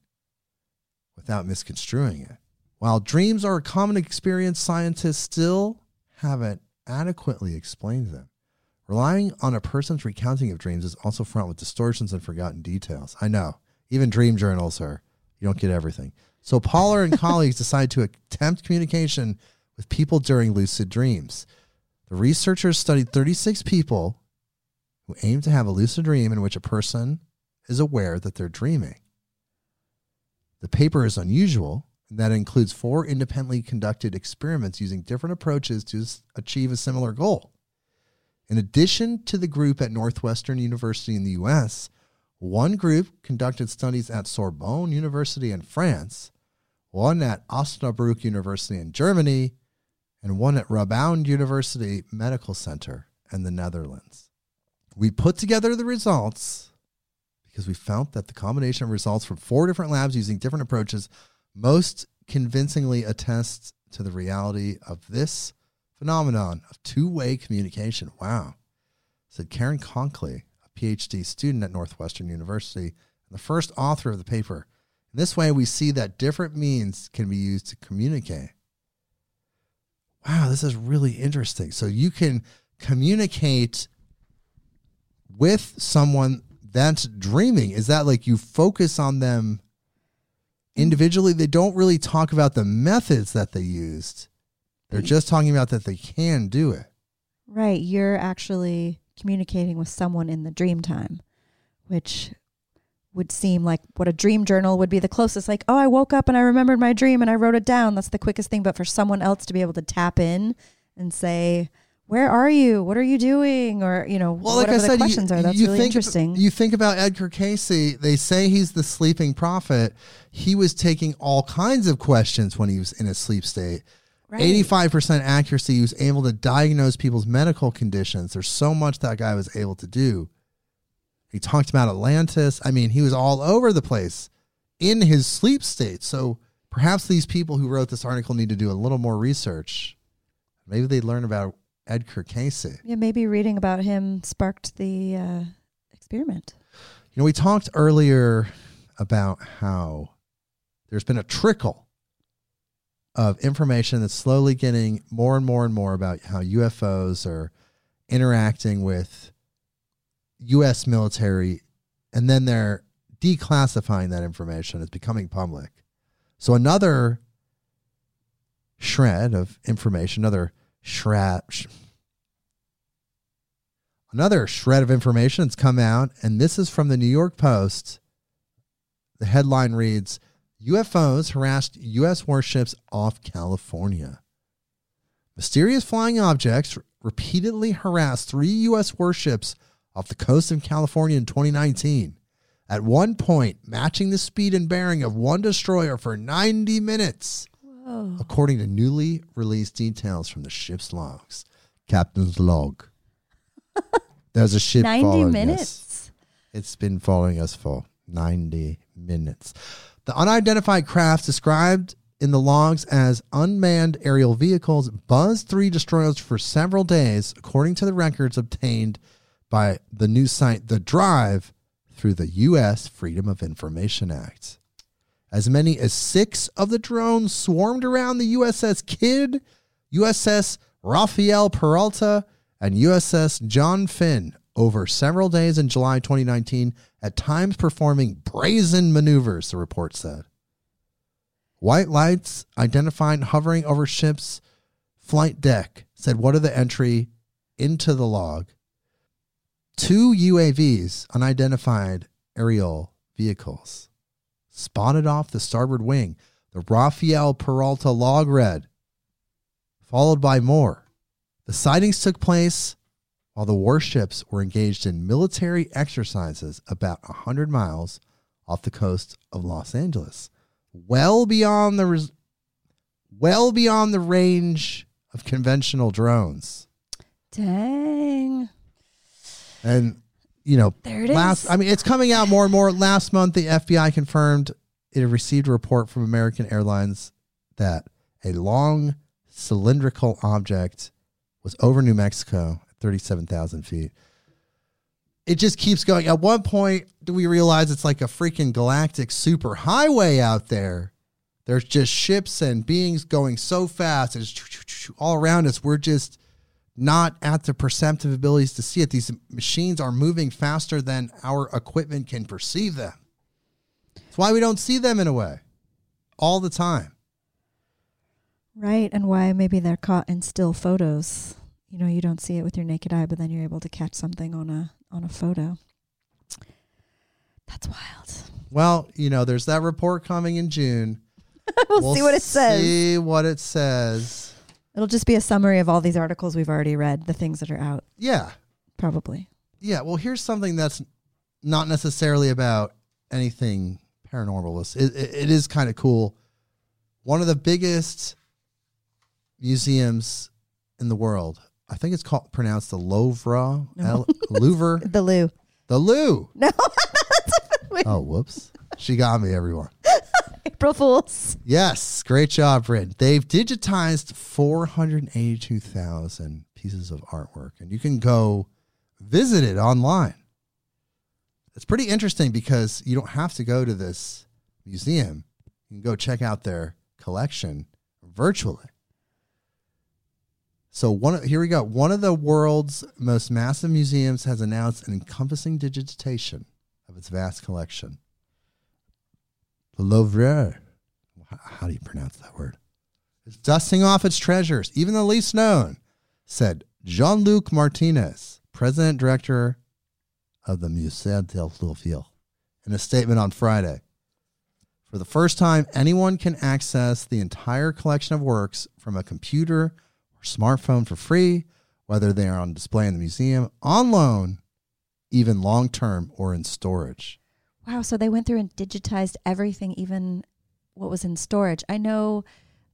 [1.15, 2.37] without misconstruing it.
[2.79, 5.81] While dreams are a common experience, scientists still
[6.17, 8.29] haven't adequately explained them.
[8.87, 13.15] Relying on a person's recounting of dreams is also fraught with distortions and forgotten details.
[13.21, 13.59] I know,
[13.91, 15.03] even dream journals are,
[15.39, 16.13] you don't get everything.
[16.41, 19.39] So Paller and colleagues decided to attempt communication
[19.77, 21.47] with people during lucid dreams.
[22.09, 24.21] The researchers studied 36 people
[25.07, 27.19] who aimed to have a lucid dream in which a person
[27.67, 28.95] is aware that they're dreaming.
[30.61, 36.71] The paper is unusual that includes four independently conducted experiments using different approaches to achieve
[36.71, 37.53] a similar goal.
[38.49, 41.89] In addition to the group at Northwestern University in the US,
[42.39, 46.31] one group conducted studies at Sorbonne University in France,
[46.91, 49.53] one at Osnabrück University in Germany,
[50.23, 54.29] and one at Radboud University Medical Center in the Netherlands.
[54.95, 56.71] We put together the results
[57.45, 61.09] because we found that the combination of results from four different labs using different approaches
[61.55, 65.53] most convincingly attests to the reality of this
[65.97, 68.11] phenomenon of two way communication.
[68.21, 68.55] Wow.
[69.29, 70.43] Said Karen Konkoly,
[70.79, 74.67] PhD student at Northwestern University, and the first author of the paper.
[75.13, 78.51] In this way, we see that different means can be used to communicate.
[80.27, 81.71] Wow, this is really interesting.
[81.71, 82.43] So you can
[82.77, 83.87] communicate
[85.37, 87.71] with someone that's dreaming.
[87.71, 89.61] Is that like you focus on them
[90.79, 94.27] individually they don't really talk about the methods that they used
[94.89, 96.85] they're just talking about that they can do it
[97.47, 101.21] right you're actually communicating with someone in the dream time
[101.87, 102.31] which
[103.13, 106.13] would seem like what a dream journal would be the closest like oh i woke
[106.13, 108.63] up and i remembered my dream and i wrote it down that's the quickest thing
[108.63, 110.55] but for someone else to be able to tap in
[110.95, 111.69] and say
[112.09, 112.83] where are you?
[112.83, 113.83] What are you doing?
[113.83, 115.41] Or you know, well, whatever like I said, the questions you, are.
[115.43, 116.35] That's really think, interesting.
[116.35, 117.67] You think about Edgar Cayce
[117.97, 119.93] They say he's the sleeping prophet.
[120.31, 123.83] He was taking all kinds of questions when he was in a sleep state.
[124.31, 125.75] Eighty-five percent accuracy.
[125.75, 128.33] He was able to diagnose people's medical conditions.
[128.33, 130.29] There's so much that guy was able to do.
[131.31, 132.61] He talked about Atlantis.
[132.63, 134.29] I mean, he was all over the place
[134.79, 136.03] in his sleep state.
[136.03, 136.37] So
[136.69, 139.97] perhaps these people who wrote this article need to do a little more research.
[140.67, 141.55] Maybe they learn about
[141.87, 142.79] Edgar Cayce.
[142.83, 145.43] Yeah, maybe reading about him sparked the uh,
[145.91, 146.53] experiment.
[147.13, 148.47] You know, we talked earlier
[148.99, 150.11] about how
[150.89, 151.87] there's been a trickle
[153.15, 157.51] of information that's slowly getting more and more and more about how UFOs are
[158.07, 159.31] interacting with
[160.39, 160.87] U.S.
[160.87, 161.61] military,
[162.13, 162.83] and then they're
[163.19, 165.71] declassifying that information it's becoming public.
[166.37, 167.19] So another
[168.77, 171.65] shred of information, another shred, sh-
[174.13, 177.99] another shred of information that's come out, and this is from the New York Post.
[179.19, 180.19] The headline reads
[180.65, 182.27] UFOs harassed U.S.
[182.27, 184.21] warships off California.
[185.35, 188.97] Mysterious flying objects repeatedly harassed three U.S.
[188.99, 189.55] warships
[189.95, 192.17] off the coast of California in 2019,
[192.69, 198.17] at one point matching the speed and bearing of one destroyer for 90 minutes, Whoa.
[198.19, 201.45] according to newly released details from the ship's logs.
[201.87, 202.85] Captain's log.
[204.33, 205.33] There's a ship 90 following us.
[205.33, 206.11] minutes.
[206.53, 209.53] It's been following us for 90 minutes.
[210.09, 216.39] The unidentified craft described in the logs as unmanned aerial vehicles buzzed three destroyers for
[216.39, 218.97] several days, according to the records obtained
[219.51, 221.53] by the news site The Drive
[221.93, 222.87] through the U.S.
[222.87, 224.57] Freedom of Information Act.
[225.31, 229.41] As many as six of the drones swarmed around the USS Kidd,
[229.93, 232.25] USS Rafael Peralta,
[232.59, 239.51] and USS John Finn over several days in July 2019, at times performing brazen maneuvers,
[239.51, 240.23] the report said.
[241.59, 244.41] White lights identified hovering over ships'
[244.99, 247.07] flight deck, said what are the entry
[247.57, 248.47] into the log.
[249.77, 253.89] Two UAVs, unidentified aerial vehicles,
[254.49, 256.17] spotted off the starboard wing.
[256.51, 258.67] The Rafael Peralta log read,
[259.81, 260.85] followed by more.
[261.45, 262.75] The sightings took place
[263.33, 267.99] while the warships were engaged in military exercises about 100 miles
[268.47, 270.29] off the coast of Los Angeles,
[270.73, 272.11] well beyond the res-
[273.17, 276.67] well beyond the range of conventional drones.
[277.31, 278.49] Dang.
[279.63, 280.01] And
[280.43, 281.15] you know, There it is.
[281.15, 282.71] last I mean it's coming out more and more.
[282.71, 284.51] Last month the FBI confirmed
[284.91, 287.11] it had received a report from American Airlines
[287.57, 287.85] that
[288.25, 288.95] a long
[289.29, 290.91] cylindrical object
[291.43, 293.91] was over New Mexico 37,000 feet.
[295.25, 296.07] It just keeps going.
[296.07, 300.93] At one point, do we realize it's like a freaking galactic super highway out there?
[301.45, 304.15] There's just ships and beings going so fast.
[304.15, 305.63] It's all around us.
[305.63, 306.19] We're just
[306.75, 308.89] not at the perceptive abilities to see it.
[308.89, 312.93] These machines are moving faster than our equipment can perceive them.
[313.95, 315.41] That's why we don't see them in a way
[316.17, 316.95] all the time.
[318.55, 318.89] Right.
[318.91, 321.35] And why maybe they're caught in still photos.
[321.71, 323.69] You know, you don't see it with your naked eye, but then you're able to
[323.69, 325.57] catch something on a on a photo.
[327.47, 328.31] That's wild.
[328.51, 331.01] Well, you know, there's that report coming in June.
[331.69, 332.61] we'll, see what it says.
[332.61, 334.33] See what it says.
[334.75, 337.49] It'll just be a summary of all these articles we've already read, the things that
[337.49, 338.29] are out, Yeah.
[338.77, 339.27] probably.
[339.59, 339.81] Yeah.
[339.81, 340.81] Well, here's something that's
[341.43, 342.73] not necessarily about
[343.11, 343.79] anything
[344.11, 344.75] paranormal.
[344.75, 346.15] It, it, it is kind of cool.
[347.03, 348.15] One of the biggest
[349.39, 350.29] museums
[350.79, 351.39] in the world,
[351.69, 355.29] I think it's called pronounced the Louvre, L- Louvre, The Lou.
[355.67, 356.29] the Lou.
[356.35, 356.49] No,
[357.85, 358.51] Oh, whoops.
[358.77, 359.69] She got me, everyone.
[360.45, 361.37] April Fools.
[361.45, 362.95] Yes, great job, Brynn.
[362.97, 368.47] They've digitized 482,000 pieces of artwork, and you can go
[368.99, 370.15] visit it online.
[371.55, 374.25] It's pretty interesting because you don't have to go to this
[374.65, 375.23] museum.
[375.69, 377.65] You can go check out their collection
[378.03, 378.65] virtually.
[380.79, 381.61] So one here we go.
[381.61, 386.45] One of the world's most massive museums has announced an encompassing digitization
[386.87, 387.97] of its vast collection.
[389.75, 390.57] The Louvre
[391.29, 392.55] how do you pronounce that word?
[393.25, 395.75] It's dusting off its treasures, even the least known,
[396.25, 399.57] said Jean Luc Martinez, president director
[400.47, 402.05] of the Musée del Louvre,
[402.65, 403.81] in a statement on Friday.
[404.89, 409.73] For the first time, anyone can access the entire collection of works from a computer
[410.19, 411.45] or smartphone for free,
[411.85, 414.39] whether they are on display in the museum, on loan,
[415.11, 417.19] even long term, or in storage.
[417.67, 417.81] Wow.
[417.81, 420.23] So they went through and digitized everything, even
[420.73, 421.63] what was in storage.
[421.69, 422.23] I know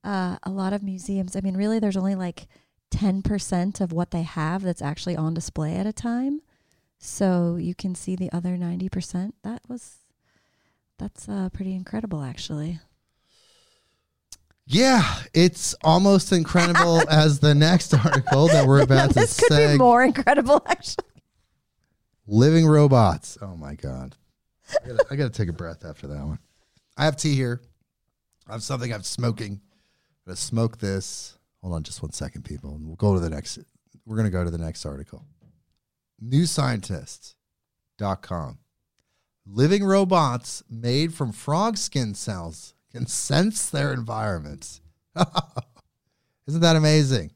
[0.03, 2.47] uh, a lot of museums, I mean, really, there's only like
[2.91, 6.41] 10% of what they have that's actually on display at a time.
[6.99, 9.33] So you can see the other 90%.
[9.43, 9.97] That was,
[10.97, 12.79] that's uh, pretty incredible, actually.
[14.67, 15.03] Yeah,
[15.33, 19.73] it's almost incredible as the next article that we're about to this could say.
[19.73, 21.05] be more incredible, actually.
[22.27, 23.37] Living robots.
[23.41, 24.15] Oh my god.
[24.83, 26.39] I gotta, I gotta take a breath after that one.
[26.97, 27.61] I have tea here.
[28.47, 29.51] I have something I'm smoking.
[29.53, 29.61] I'm
[30.25, 31.37] gonna smoke this.
[31.61, 32.73] Hold on just one second, people.
[32.75, 33.59] And we'll go to the next
[34.05, 35.23] we're gonna go to the next article.
[36.23, 38.57] NewScientist.com.
[39.47, 44.79] Living robots made from frog skin cells can sense their environments.
[46.47, 47.33] Isn't that amazing?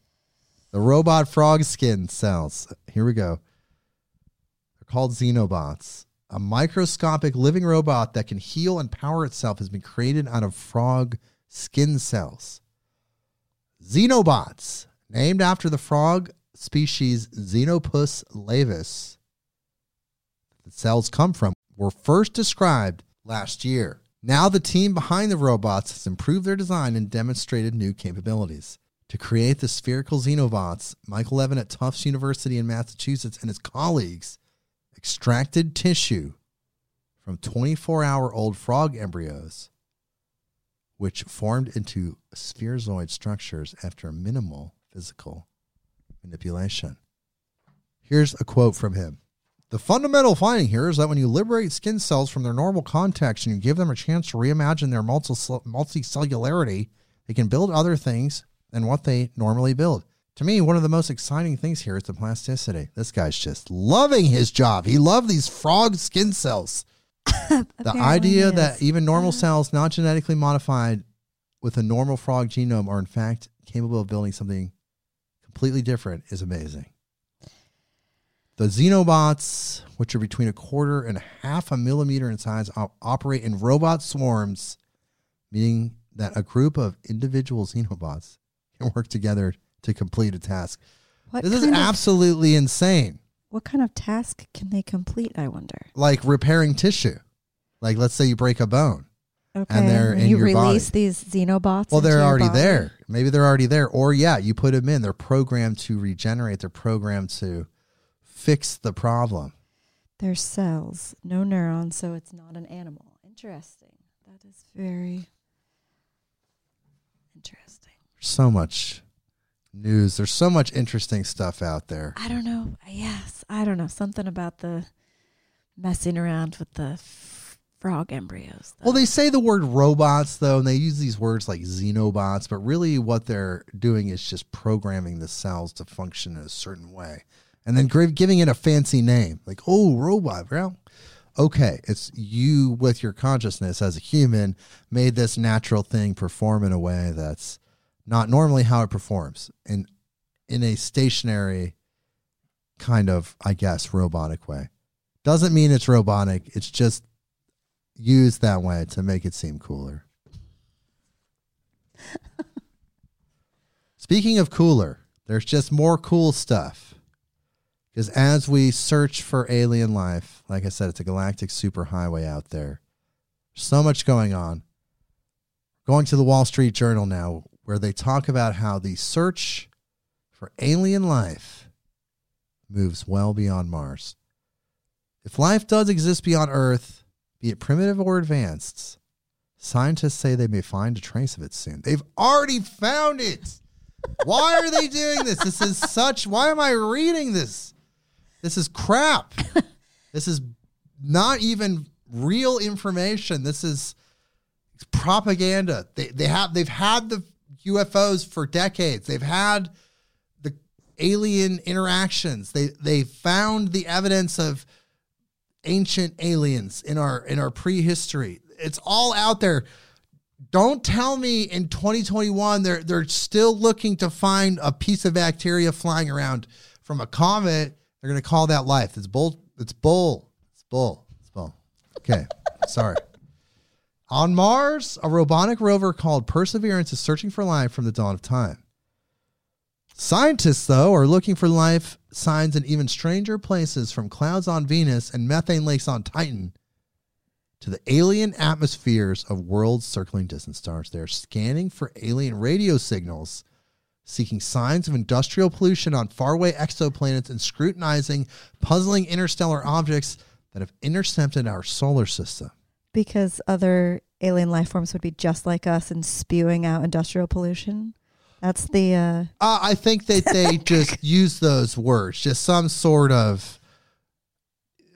[0.72, 2.74] The robot frog skin cells.
[2.89, 3.39] Here we go.
[4.80, 6.05] They're called xenobots.
[6.30, 10.55] A microscopic living robot that can heal and power itself has been created out of
[10.55, 11.18] frog
[11.49, 12.62] skin cells.
[13.84, 19.18] Xenobots, named after the frog species Xenopus laevis,
[20.64, 23.99] the cells come from, were first described last year.
[24.22, 28.78] Now, the team behind the robots has improved their design and demonstrated new capabilities.
[29.10, 34.38] To create the spherical xenobots, Michael Levin at Tufts University in Massachusetts and his colleagues
[34.96, 36.34] extracted tissue
[37.24, 39.70] from 24 hour old frog embryos,
[40.98, 45.48] which formed into spherozoid structures after minimal physical
[46.24, 46.98] manipulation.
[48.02, 49.20] Here's a quote from him.
[49.72, 53.46] The fundamental finding here is that when you liberate skin cells from their normal context
[53.46, 56.90] and you give them a chance to reimagine their multicellularity,
[57.28, 60.06] they can build other things than what they normally build.
[60.38, 62.90] To me, one of the most exciting things here is the plasticity.
[62.96, 64.86] This guy's just loving his job.
[64.88, 66.84] He loved these frog skin cells.
[67.26, 71.04] the idea that even normal cells, not genetically modified
[71.62, 74.72] with a normal frog genome, are in fact capable of building something
[75.44, 76.88] completely different is amazing.
[78.60, 82.93] The xenobots, which are between a quarter and a half a millimeter in size, op-
[83.01, 84.78] operate in robot swarms,
[85.49, 88.38] meaning that a group of individual xenobots
[88.78, 89.53] can work together
[89.84, 90.82] to complete a task.
[91.30, 93.20] What this is of- absolutely insane.
[93.47, 95.32] What kind of task can they complete?
[95.38, 95.78] I wonder.
[95.95, 97.18] Like repairing tissue.
[97.82, 99.05] Like let's say you break a bone.
[99.55, 101.05] Okay, they're when in you your release body.
[101.05, 101.93] these xenobots.
[101.93, 102.60] Well, they're already body.
[102.60, 102.91] there.
[103.07, 103.88] Maybe they're already there.
[103.88, 105.01] Or yeah, you put them in.
[105.01, 106.60] They're programmed to regenerate.
[106.60, 107.66] They're programmed to
[108.40, 109.54] fix the problem.
[110.20, 113.20] They're cells, no neurons, so it's not an animal.
[113.26, 113.90] Interesting.
[114.28, 115.28] That is very
[117.36, 117.94] interesting.
[118.20, 119.02] so much
[119.74, 120.18] news.
[120.18, 122.14] There's so much interesting stuff out there.
[122.18, 122.74] I don't know.
[122.88, 123.88] Yes, I don't know.
[123.88, 124.86] Something about the
[125.78, 128.74] messing around with the f- frog embryos.
[128.84, 132.58] Well, they say the word robots though, and they use these words like xenobots, but
[132.58, 137.24] really what they're doing is just programming the cells to function in a certain way,
[137.70, 140.50] and then giving it a fancy name like oh robot.
[140.50, 140.76] Well,
[141.38, 144.56] okay, it's you with your consciousness as a human
[144.90, 147.60] made this natural thing perform in a way that's
[148.08, 149.86] not normally how it performs in
[150.48, 151.76] in a stationary
[152.80, 154.70] kind of I guess robotic way.
[155.24, 156.56] Doesn't mean it's robotic.
[156.56, 157.04] It's just
[157.94, 160.06] used that way to make it seem cooler.
[163.98, 166.89] Speaking of cooler, there's just more cool stuff.
[168.00, 172.45] Because as we search for alien life, like I said, it's a galactic superhighway out
[172.50, 172.80] there.
[173.56, 174.64] So much going on.
[175.86, 179.68] Going to the Wall Street Journal now, where they talk about how the search
[180.32, 181.68] for alien life
[182.70, 184.16] moves well beyond Mars.
[185.26, 187.04] If life does exist beyond Earth,
[187.41, 188.97] be it primitive or advanced,
[189.58, 191.82] scientists say they may find a trace of it soon.
[191.82, 193.60] They've already found it.
[194.24, 195.39] Why are they doing this?
[195.43, 196.26] This is such.
[196.26, 197.74] Why am I reading this?
[198.42, 199.34] This is crap.
[200.12, 200.42] This is
[201.00, 203.44] not even real information.
[203.44, 203.94] This is
[204.92, 205.88] propaganda.
[205.96, 207.24] They they have they've had the
[207.66, 209.08] UFOs for decades.
[209.08, 209.70] They've had
[210.42, 210.56] the
[210.98, 212.52] alien interactions.
[212.52, 214.66] They they found the evidence of
[215.66, 218.42] ancient aliens in our in our prehistory.
[218.58, 219.66] It's all out there.
[220.52, 225.72] Don't tell me in 2021 they're they're still looking to find a piece of bacteria
[225.72, 226.48] flying around
[226.82, 227.79] from a comet.
[228.02, 228.97] They're gonna call that life.
[228.97, 229.41] It's bull.
[229.60, 230.30] It's bull.
[230.54, 231.06] It's bull.
[231.20, 231.56] It's bull.
[231.97, 232.26] Okay.
[232.68, 232.95] Sorry.
[234.10, 238.22] On Mars, a robotic rover called Perseverance is searching for life from the dawn of
[238.22, 238.64] time.
[239.93, 245.14] Scientists, though, are looking for life signs in even stranger places from clouds on Venus
[245.14, 246.54] and methane lakes on Titan
[247.60, 250.89] to the alien atmospheres of worlds circling distant stars.
[250.89, 253.43] They're scanning for alien radio signals,
[254.10, 258.28] seeking signs of industrial pollution on faraway exoplanets, and scrutinizing
[258.60, 260.18] puzzling interstellar objects
[260.53, 262.49] that have intercepted our solar system.
[262.91, 267.93] because other alien life forms would be just like us and spewing out industrial pollution.
[268.41, 273.12] That's the uh, Uh, I think that they just use those words, just some sort
[273.12, 273.60] of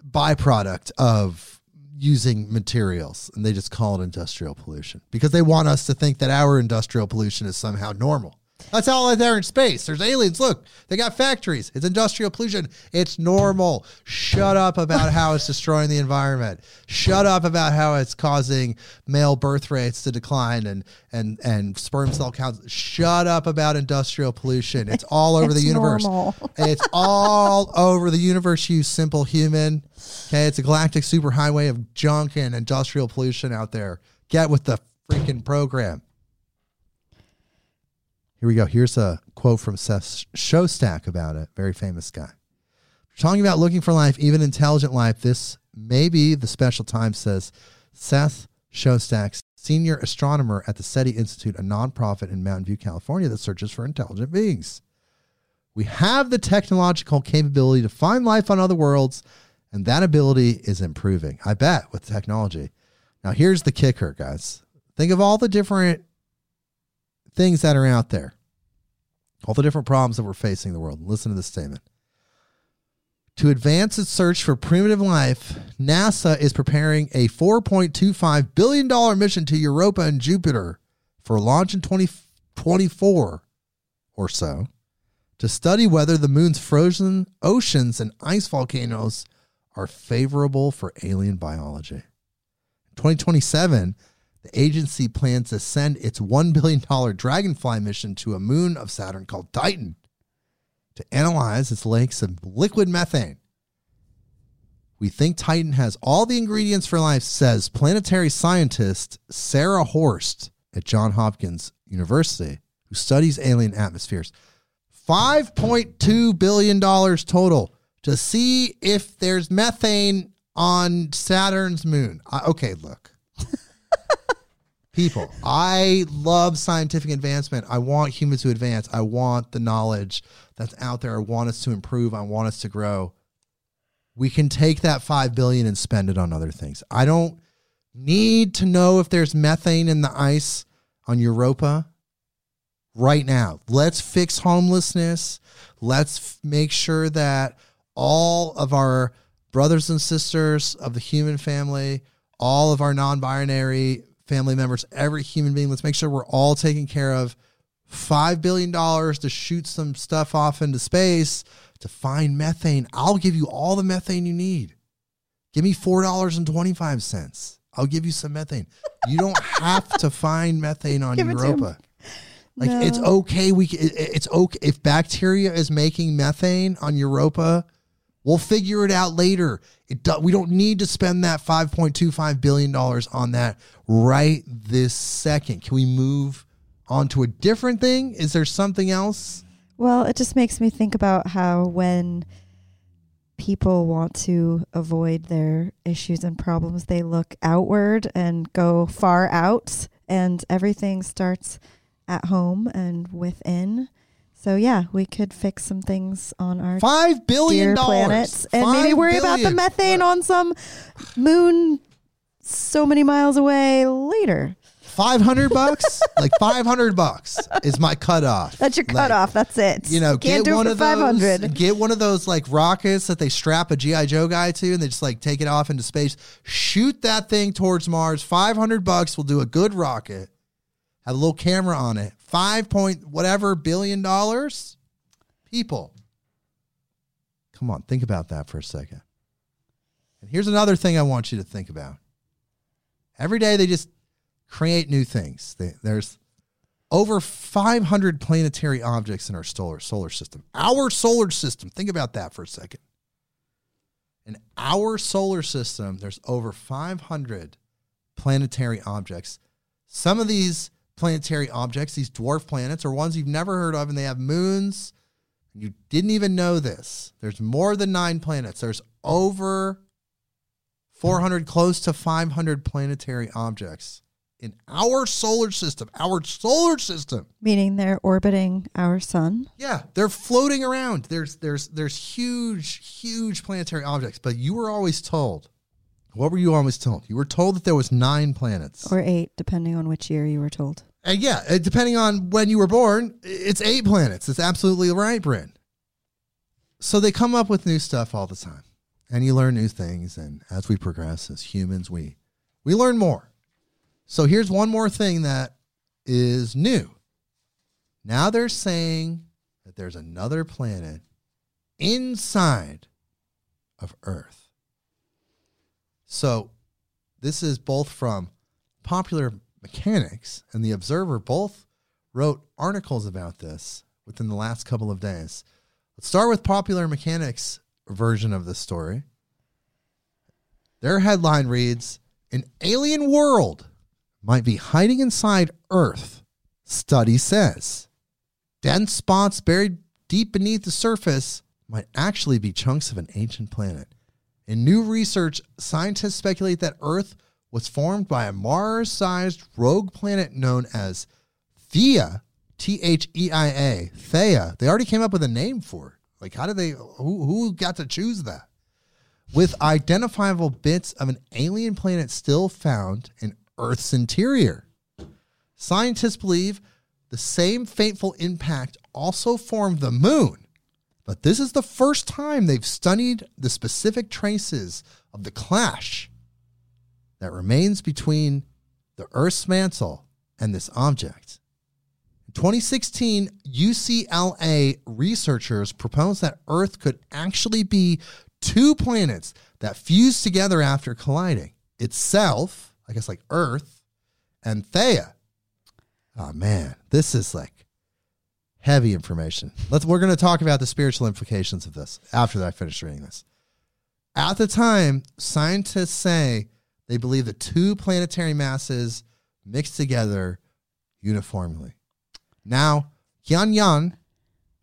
[0.09, 1.61] byproduct of
[1.95, 6.17] using materials, and they just call it industrial pollution because they want us to think
[6.17, 8.39] that our industrial pollution is somehow normal.
[8.71, 9.85] That's all out there in space.
[9.85, 10.39] There's aliens.
[10.39, 11.71] Look, they got factories.
[11.75, 12.69] It's industrial pollution.
[12.91, 13.85] It's normal.
[14.03, 16.61] Shut up about how it's destroying the environment.
[16.87, 18.75] Shut up about how it's causing
[19.07, 22.71] male birth rates to decline and and and sperm cell counts.
[22.71, 24.89] Shut up about industrial pollution.
[24.89, 26.05] It's all over the universe.
[26.57, 29.83] it's all over the universe, you simple human.
[30.27, 33.99] Okay, it's a galactic superhighway of junk and industrial pollution out there.
[34.29, 36.01] Get with the freaking program.
[38.43, 38.65] Here we go.
[38.65, 41.47] Here's a quote from Seth Shostak about it.
[41.55, 42.31] Very famous guy.
[43.17, 47.53] Talking about looking for life, even intelligent life, this may be the special time, says
[47.93, 53.37] Seth Shostak, senior astronomer at the SETI Institute, a nonprofit in Mountain View, California, that
[53.37, 54.81] searches for intelligent beings.
[55.73, 59.23] We have the technological capability to find life on other worlds,
[59.71, 61.39] and that ability is improving.
[61.45, 62.71] I bet with technology.
[63.23, 64.63] Now, here's the kicker, guys.
[64.97, 66.03] Think of all the different
[67.33, 68.33] things that are out there,
[69.45, 71.01] all the different problems that we're facing in the world.
[71.01, 71.81] Listen to this statement.
[73.37, 79.57] To advance its search for primitive life, NASA is preparing a $4.25 billion mission to
[79.57, 80.79] Europa and Jupiter
[81.23, 83.43] for launch in 2024
[84.15, 84.67] or so
[85.39, 89.25] to study whether the moon's frozen oceans and ice volcanoes
[89.75, 91.95] are favorable for alien biology.
[91.95, 93.95] In 2027,
[94.43, 96.81] the agency plans to send its $1 billion
[97.15, 99.95] Dragonfly mission to a moon of Saturn called Titan
[100.95, 103.37] to analyze its lakes of liquid methane.
[104.99, 110.85] We think Titan has all the ingredients for life, says planetary scientist Sarah Horst at
[110.85, 114.31] Johns Hopkins University, who studies alien atmospheres.
[115.07, 117.73] $5.2 billion total
[118.03, 122.21] to see if there's methane on Saturn's moon.
[122.31, 123.11] I, okay, look.
[124.93, 127.65] People, I love scientific advancement.
[127.67, 128.87] I want humans to advance.
[128.93, 130.21] I want the knowledge
[130.55, 131.15] that's out there.
[131.15, 132.13] I want us to improve.
[132.13, 133.13] I want us to grow.
[134.15, 136.83] We can take that 5 billion and spend it on other things.
[136.91, 137.39] I don't
[137.95, 140.63] need to know if there's methane in the ice
[141.07, 141.87] on Europa
[142.93, 143.61] right now.
[143.67, 145.39] Let's fix homelessness.
[145.81, 147.57] Let's f- make sure that
[147.95, 149.13] all of our
[149.51, 152.03] brothers and sisters of the human family,
[152.39, 156.55] all of our non binary family members, every human being, let's make sure we're all
[156.55, 157.35] taken care of.
[157.91, 161.43] $5 billion to shoot some stuff off into space
[161.79, 162.87] to find methane.
[162.93, 164.73] I'll give you all the methane you need.
[165.53, 167.57] Give me $4.25.
[167.75, 168.67] I'll give you some methane.
[169.07, 171.45] You don't have to find methane on Give it to 'em.
[171.59, 171.77] Europa.
[172.55, 173.51] Like it's okay.
[173.51, 177.65] We it- it's okay if bacteria is making methane on Europa.
[178.23, 179.61] We'll figure it out later.
[179.89, 183.31] It do, we don't need to spend that five point two five billion dollars on
[183.31, 185.61] that right this second.
[185.61, 186.45] Can we move
[186.87, 188.13] on to a different thing?
[188.13, 189.43] Is there something else?
[189.77, 192.25] Well, it just makes me think about how when
[193.37, 199.87] people want to avoid their issues and problems, they look outward and go far out,
[200.07, 201.59] and everything starts
[202.07, 203.89] at home and within.
[204.43, 208.97] So yeah, we could fix some things on our Five billion planets and maybe Five
[208.97, 209.55] worry about the billion.
[209.55, 210.53] methane on some
[211.15, 211.79] moon
[212.41, 214.57] so many miles away later.
[214.81, 218.57] Five hundred bucks, like five hundred bucks is my cutoff.
[218.57, 219.31] That's your Like, cutoff.
[219.31, 219.89] That's it.
[219.89, 221.21] You know, can't get do one it for of five those.
[221.21, 221.53] hundred.
[221.55, 224.81] Get one of those like rockets that they strap a GI Joe guy to, and
[224.81, 226.17] they just like take it off into space.
[226.43, 228.21] Shoot that thing towards Mars.
[228.21, 230.27] Five hundred bucks will do a good rocket.
[231.05, 232.11] Have a little camera on it.
[232.33, 234.75] Five point whatever billion dollars.
[235.51, 235.93] People,
[237.55, 239.03] come on, think about that for a second.
[240.19, 241.97] And here's another thing I want you to think about.
[243.19, 243.87] Every day they just
[244.49, 245.55] create new things.
[245.59, 246.17] They, there's
[246.89, 250.43] over 500 planetary objects in our solar solar system.
[250.55, 251.69] Our solar system.
[251.69, 252.79] Think about that for a second.
[254.25, 257.57] In our solar system, there's over 500
[258.17, 259.37] planetary objects.
[259.85, 263.97] Some of these planetary objects, these dwarf planets, are ones you've never heard of, and
[263.97, 264.93] they have moons.
[265.53, 267.13] You didn't even know this.
[267.21, 268.61] There's more than nine planets.
[268.61, 269.81] There's over
[270.93, 274.01] 400, close to 500 planetary objects
[274.43, 275.89] in our solar system.
[275.97, 277.27] Our solar system.
[277.41, 279.49] Meaning they're orbiting our sun.
[279.57, 281.05] Yeah, they're floating around.
[281.05, 285.49] There's there's there's huge huge planetary objects, but you were always told
[286.13, 287.05] What were you always told?
[287.09, 288.91] You were told that there was nine planets.
[288.91, 290.83] Or eight, depending on which year you were told.
[291.03, 294.29] And yeah, uh, depending on when you were born, it's eight planets.
[294.29, 295.53] It's absolutely right, Brynn.
[296.79, 298.63] So they come up with new stuff all the time.
[299.09, 300.17] And you learn new things.
[300.17, 302.17] And as we progress as humans, we
[302.63, 303.31] we learn more.
[304.05, 305.55] So here's one more thing that
[306.05, 306.89] is new.
[308.03, 309.25] Now they're saying
[309.65, 311.01] that there's another planet
[311.79, 312.87] inside
[313.79, 314.42] of Earth.
[316.13, 316.51] So
[317.21, 318.29] this is both from
[318.83, 319.33] popular
[319.63, 321.65] mechanics and the observer both
[322.13, 325.43] wrote articles about this within the last couple of days.
[325.97, 329.01] Let's start with popular mechanics version of the story.
[330.81, 331.99] Their headline reads
[332.31, 333.67] An alien world
[334.21, 336.21] might be hiding inside Earth,
[336.63, 337.87] study says.
[338.61, 343.87] Dense spots buried deep beneath the surface might actually be chunks of an ancient planet.
[344.45, 347.15] In new research, scientists speculate that Earth
[347.51, 351.07] was formed by a Mars sized rogue planet known as
[351.71, 352.21] Theia,
[352.57, 354.57] T H E I A, Theia.
[354.57, 355.93] They already came up with a name for it.
[356.19, 358.47] Like, how did they, who, who got to choose that?
[359.33, 364.67] With identifiable bits of an alien planet still found in Earth's interior.
[365.55, 366.61] Scientists believe
[367.09, 370.42] the same fateful impact also formed the moon
[371.05, 374.83] but this is the first time they've studied the specific traces
[375.13, 376.09] of the clash
[377.19, 378.43] that remains between
[378.95, 380.05] the Earth's mantle
[380.39, 381.39] and this object.
[382.27, 387.99] In 2016, UCLA researchers proposed that Earth could actually be
[388.41, 393.81] two planets that fuse together after colliding itself, I guess like Earth,
[394.43, 395.13] and Theia.
[396.17, 397.52] Oh man, this is like
[398.63, 399.51] heavy information.
[399.69, 403.01] Let's we're going to talk about the spiritual implications of this after I finish reading
[403.01, 403.25] this.
[404.15, 406.47] At the time, scientists say
[406.87, 409.03] they believe the two planetary masses
[409.45, 410.39] mixed together
[411.01, 411.73] uniformly.
[412.45, 412.91] Now,
[413.27, 413.97] Hyun Yan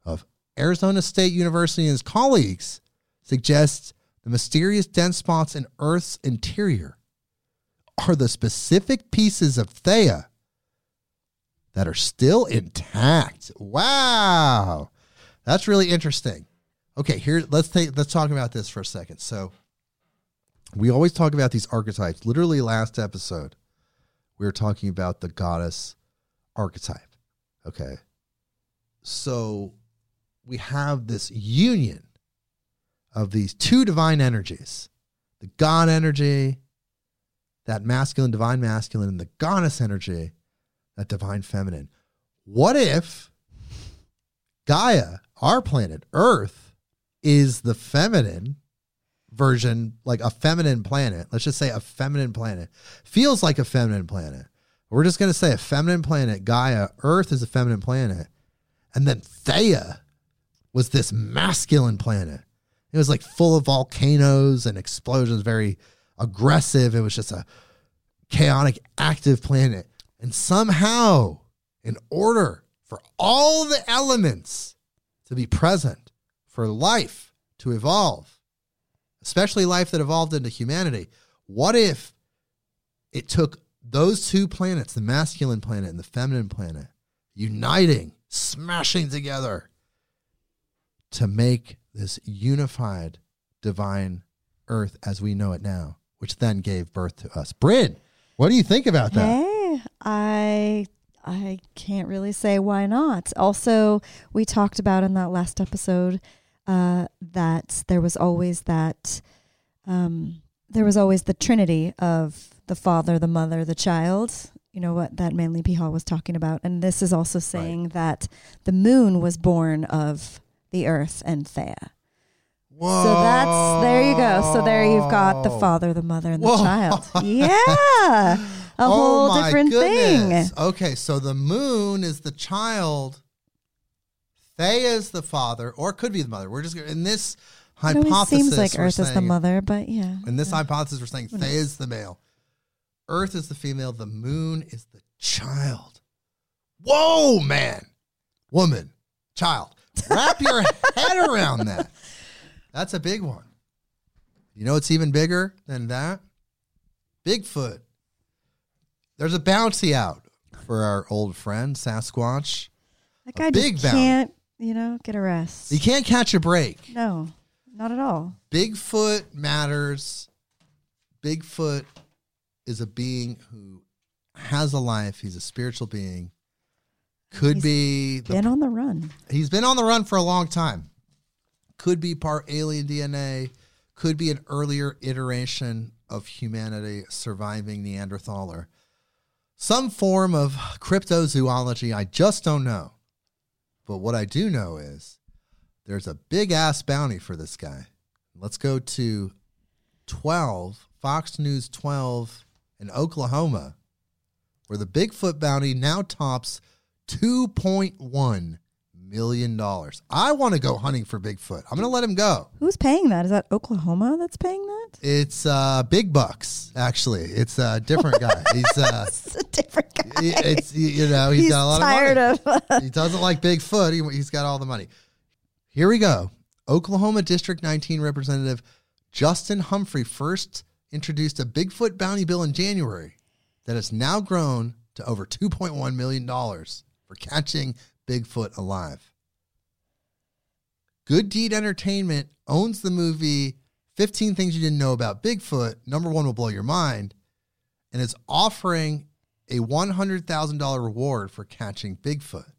[0.06, 0.24] of
[0.58, 2.80] Arizona State University and his colleagues
[3.20, 3.92] suggest
[4.24, 6.96] the mysterious dense spots in Earth's interior
[8.08, 10.29] are the specific pieces of Theia
[11.74, 13.50] that are still intact.
[13.56, 14.90] Wow.
[15.44, 16.46] That's really interesting.
[16.98, 19.18] Okay, here let's take let's talk about this for a second.
[19.18, 19.52] So
[20.74, 22.26] we always talk about these archetypes.
[22.26, 23.56] Literally last episode,
[24.38, 25.96] we were talking about the goddess
[26.56, 27.00] archetype.
[27.66, 27.96] Okay.
[29.02, 29.74] So
[30.44, 32.06] we have this union
[33.14, 34.88] of these two divine energies
[35.40, 36.58] the God energy,
[37.64, 40.32] that masculine, divine masculine, and the goddess energy
[41.00, 41.88] that divine feminine.
[42.44, 43.30] What if
[44.66, 46.74] Gaia, our planet, Earth,
[47.22, 48.56] is the feminine
[49.32, 51.28] version, like a feminine planet?
[51.32, 52.68] Let's just say a feminine planet.
[53.04, 54.46] Feels like a feminine planet.
[54.90, 58.26] We're just going to say a feminine planet, Gaia, Earth is a feminine planet.
[58.94, 60.00] And then Theia
[60.74, 62.40] was this masculine planet.
[62.92, 65.78] It was like full of volcanoes and explosions, very
[66.18, 66.94] aggressive.
[66.94, 67.46] It was just a
[68.28, 69.86] chaotic, active planet.
[70.20, 71.40] And somehow,
[71.82, 74.76] in order for all the elements
[75.26, 76.12] to be present,
[76.46, 78.38] for life to evolve,
[79.22, 81.08] especially life that evolved into humanity,
[81.46, 82.12] what if
[83.12, 86.86] it took those two planets, the masculine planet and the feminine planet,
[87.34, 89.70] uniting, smashing together
[91.12, 93.18] to make this unified
[93.62, 94.22] divine
[94.68, 97.52] earth as we know it now, which then gave birth to us?
[97.52, 97.96] Brynn,
[98.36, 99.26] what do you think about that?
[99.26, 99.59] Hey.
[100.02, 100.86] I
[101.24, 103.32] I can't really say why not.
[103.36, 104.00] Also,
[104.32, 106.20] we talked about in that last episode
[106.66, 109.20] uh, that there was always that
[109.86, 114.50] um, there was always the trinity of the father, the mother, the child.
[114.72, 115.74] You know what that Manly P.
[115.74, 117.92] Hall was talking about, and this is also saying right.
[117.92, 118.28] that
[118.64, 120.40] the moon was born of
[120.70, 121.90] the earth and Theia.
[122.68, 123.02] Whoa.
[123.02, 124.52] So that's there you go.
[124.54, 126.56] So there you've got the father, the mother, and the Whoa.
[126.56, 127.04] child.
[127.24, 128.36] Yeah
[128.80, 130.50] a oh whole different goodness.
[130.50, 130.64] thing.
[130.64, 133.20] Okay, so the moon is the child.
[134.58, 136.48] Theia is the father, or it could be the mother.
[136.48, 137.36] We're just in this
[137.74, 138.32] hypothesis.
[138.32, 140.16] It seems like Earth saying, is the mother, but yeah.
[140.26, 140.58] In this yeah.
[140.58, 142.20] hypothesis, we're saying Theia is the male,
[143.08, 146.00] Earth is the female, the moon is the child.
[146.82, 147.84] Whoa, man,
[148.50, 148.92] woman,
[149.34, 149.74] child.
[150.08, 150.62] Wrap your
[150.96, 151.90] head around that.
[152.72, 153.44] That's a big one.
[154.54, 156.20] You know it's even bigger than that?
[157.26, 157.80] Bigfoot.
[159.20, 160.22] There's a bouncy out
[160.64, 162.70] for our old friend Sasquatch.
[163.26, 165.70] That guy big just can't, you know, get a rest.
[165.70, 166.94] You can't catch a break.
[166.94, 167.28] No,
[167.70, 168.34] not at all.
[168.50, 170.30] Bigfoot matters.
[171.22, 171.84] Bigfoot
[172.66, 173.82] is a being who
[174.36, 175.20] has a life.
[175.20, 176.30] He's a spiritual being.
[177.30, 179.10] Could He's be the Been on the run.
[179.28, 180.88] He's been on the run for a long time.
[181.76, 183.50] Could be part alien DNA,
[183.94, 188.64] could be an earlier iteration of humanity surviving Neanderthaler.
[189.62, 192.92] Some form of cryptozoology, I just don't know.
[193.86, 195.18] But what I do know is
[195.84, 197.88] there's a big ass bounty for this guy.
[198.34, 199.32] Let's go to
[200.06, 202.46] 12, Fox News 12
[202.80, 203.76] in Oklahoma,
[204.66, 206.62] where the Bigfoot bounty now tops
[207.08, 208.58] $2.1
[209.10, 209.56] million.
[209.56, 210.02] dollars.
[210.08, 211.62] I want to go hunting for Bigfoot.
[211.70, 212.48] I'm going to let him go.
[212.58, 213.24] Who's paying that?
[213.24, 214.88] Is that Oklahoma that's paying that?
[215.02, 217.22] It's uh, Big Bucks, actually.
[217.24, 218.42] It's a different guy.
[218.54, 219.06] He's uh,
[219.38, 220.20] a different guy.
[220.22, 222.60] he- it's you know he's got a lot tired of money.
[222.70, 222.82] of.
[222.82, 223.92] he doesn't like Bigfoot.
[223.92, 224.88] He, he's got all the money.
[225.68, 226.30] Here we go.
[226.68, 228.62] Oklahoma District 19 Representative
[229.12, 233.16] Justin Humphrey first introduced a Bigfoot bounty bill in January
[233.66, 237.74] that has now grown to over 2.1 million dollars for catching
[238.06, 239.12] Bigfoot alive.
[241.06, 243.56] Good Deed Entertainment owns the movie
[243.96, 245.74] 15 Things You Didn't Know About Bigfoot.
[245.86, 247.14] Number one will blow your mind.
[247.92, 249.08] And is offering
[249.48, 252.52] a $100,000 reward for catching Bigfoot.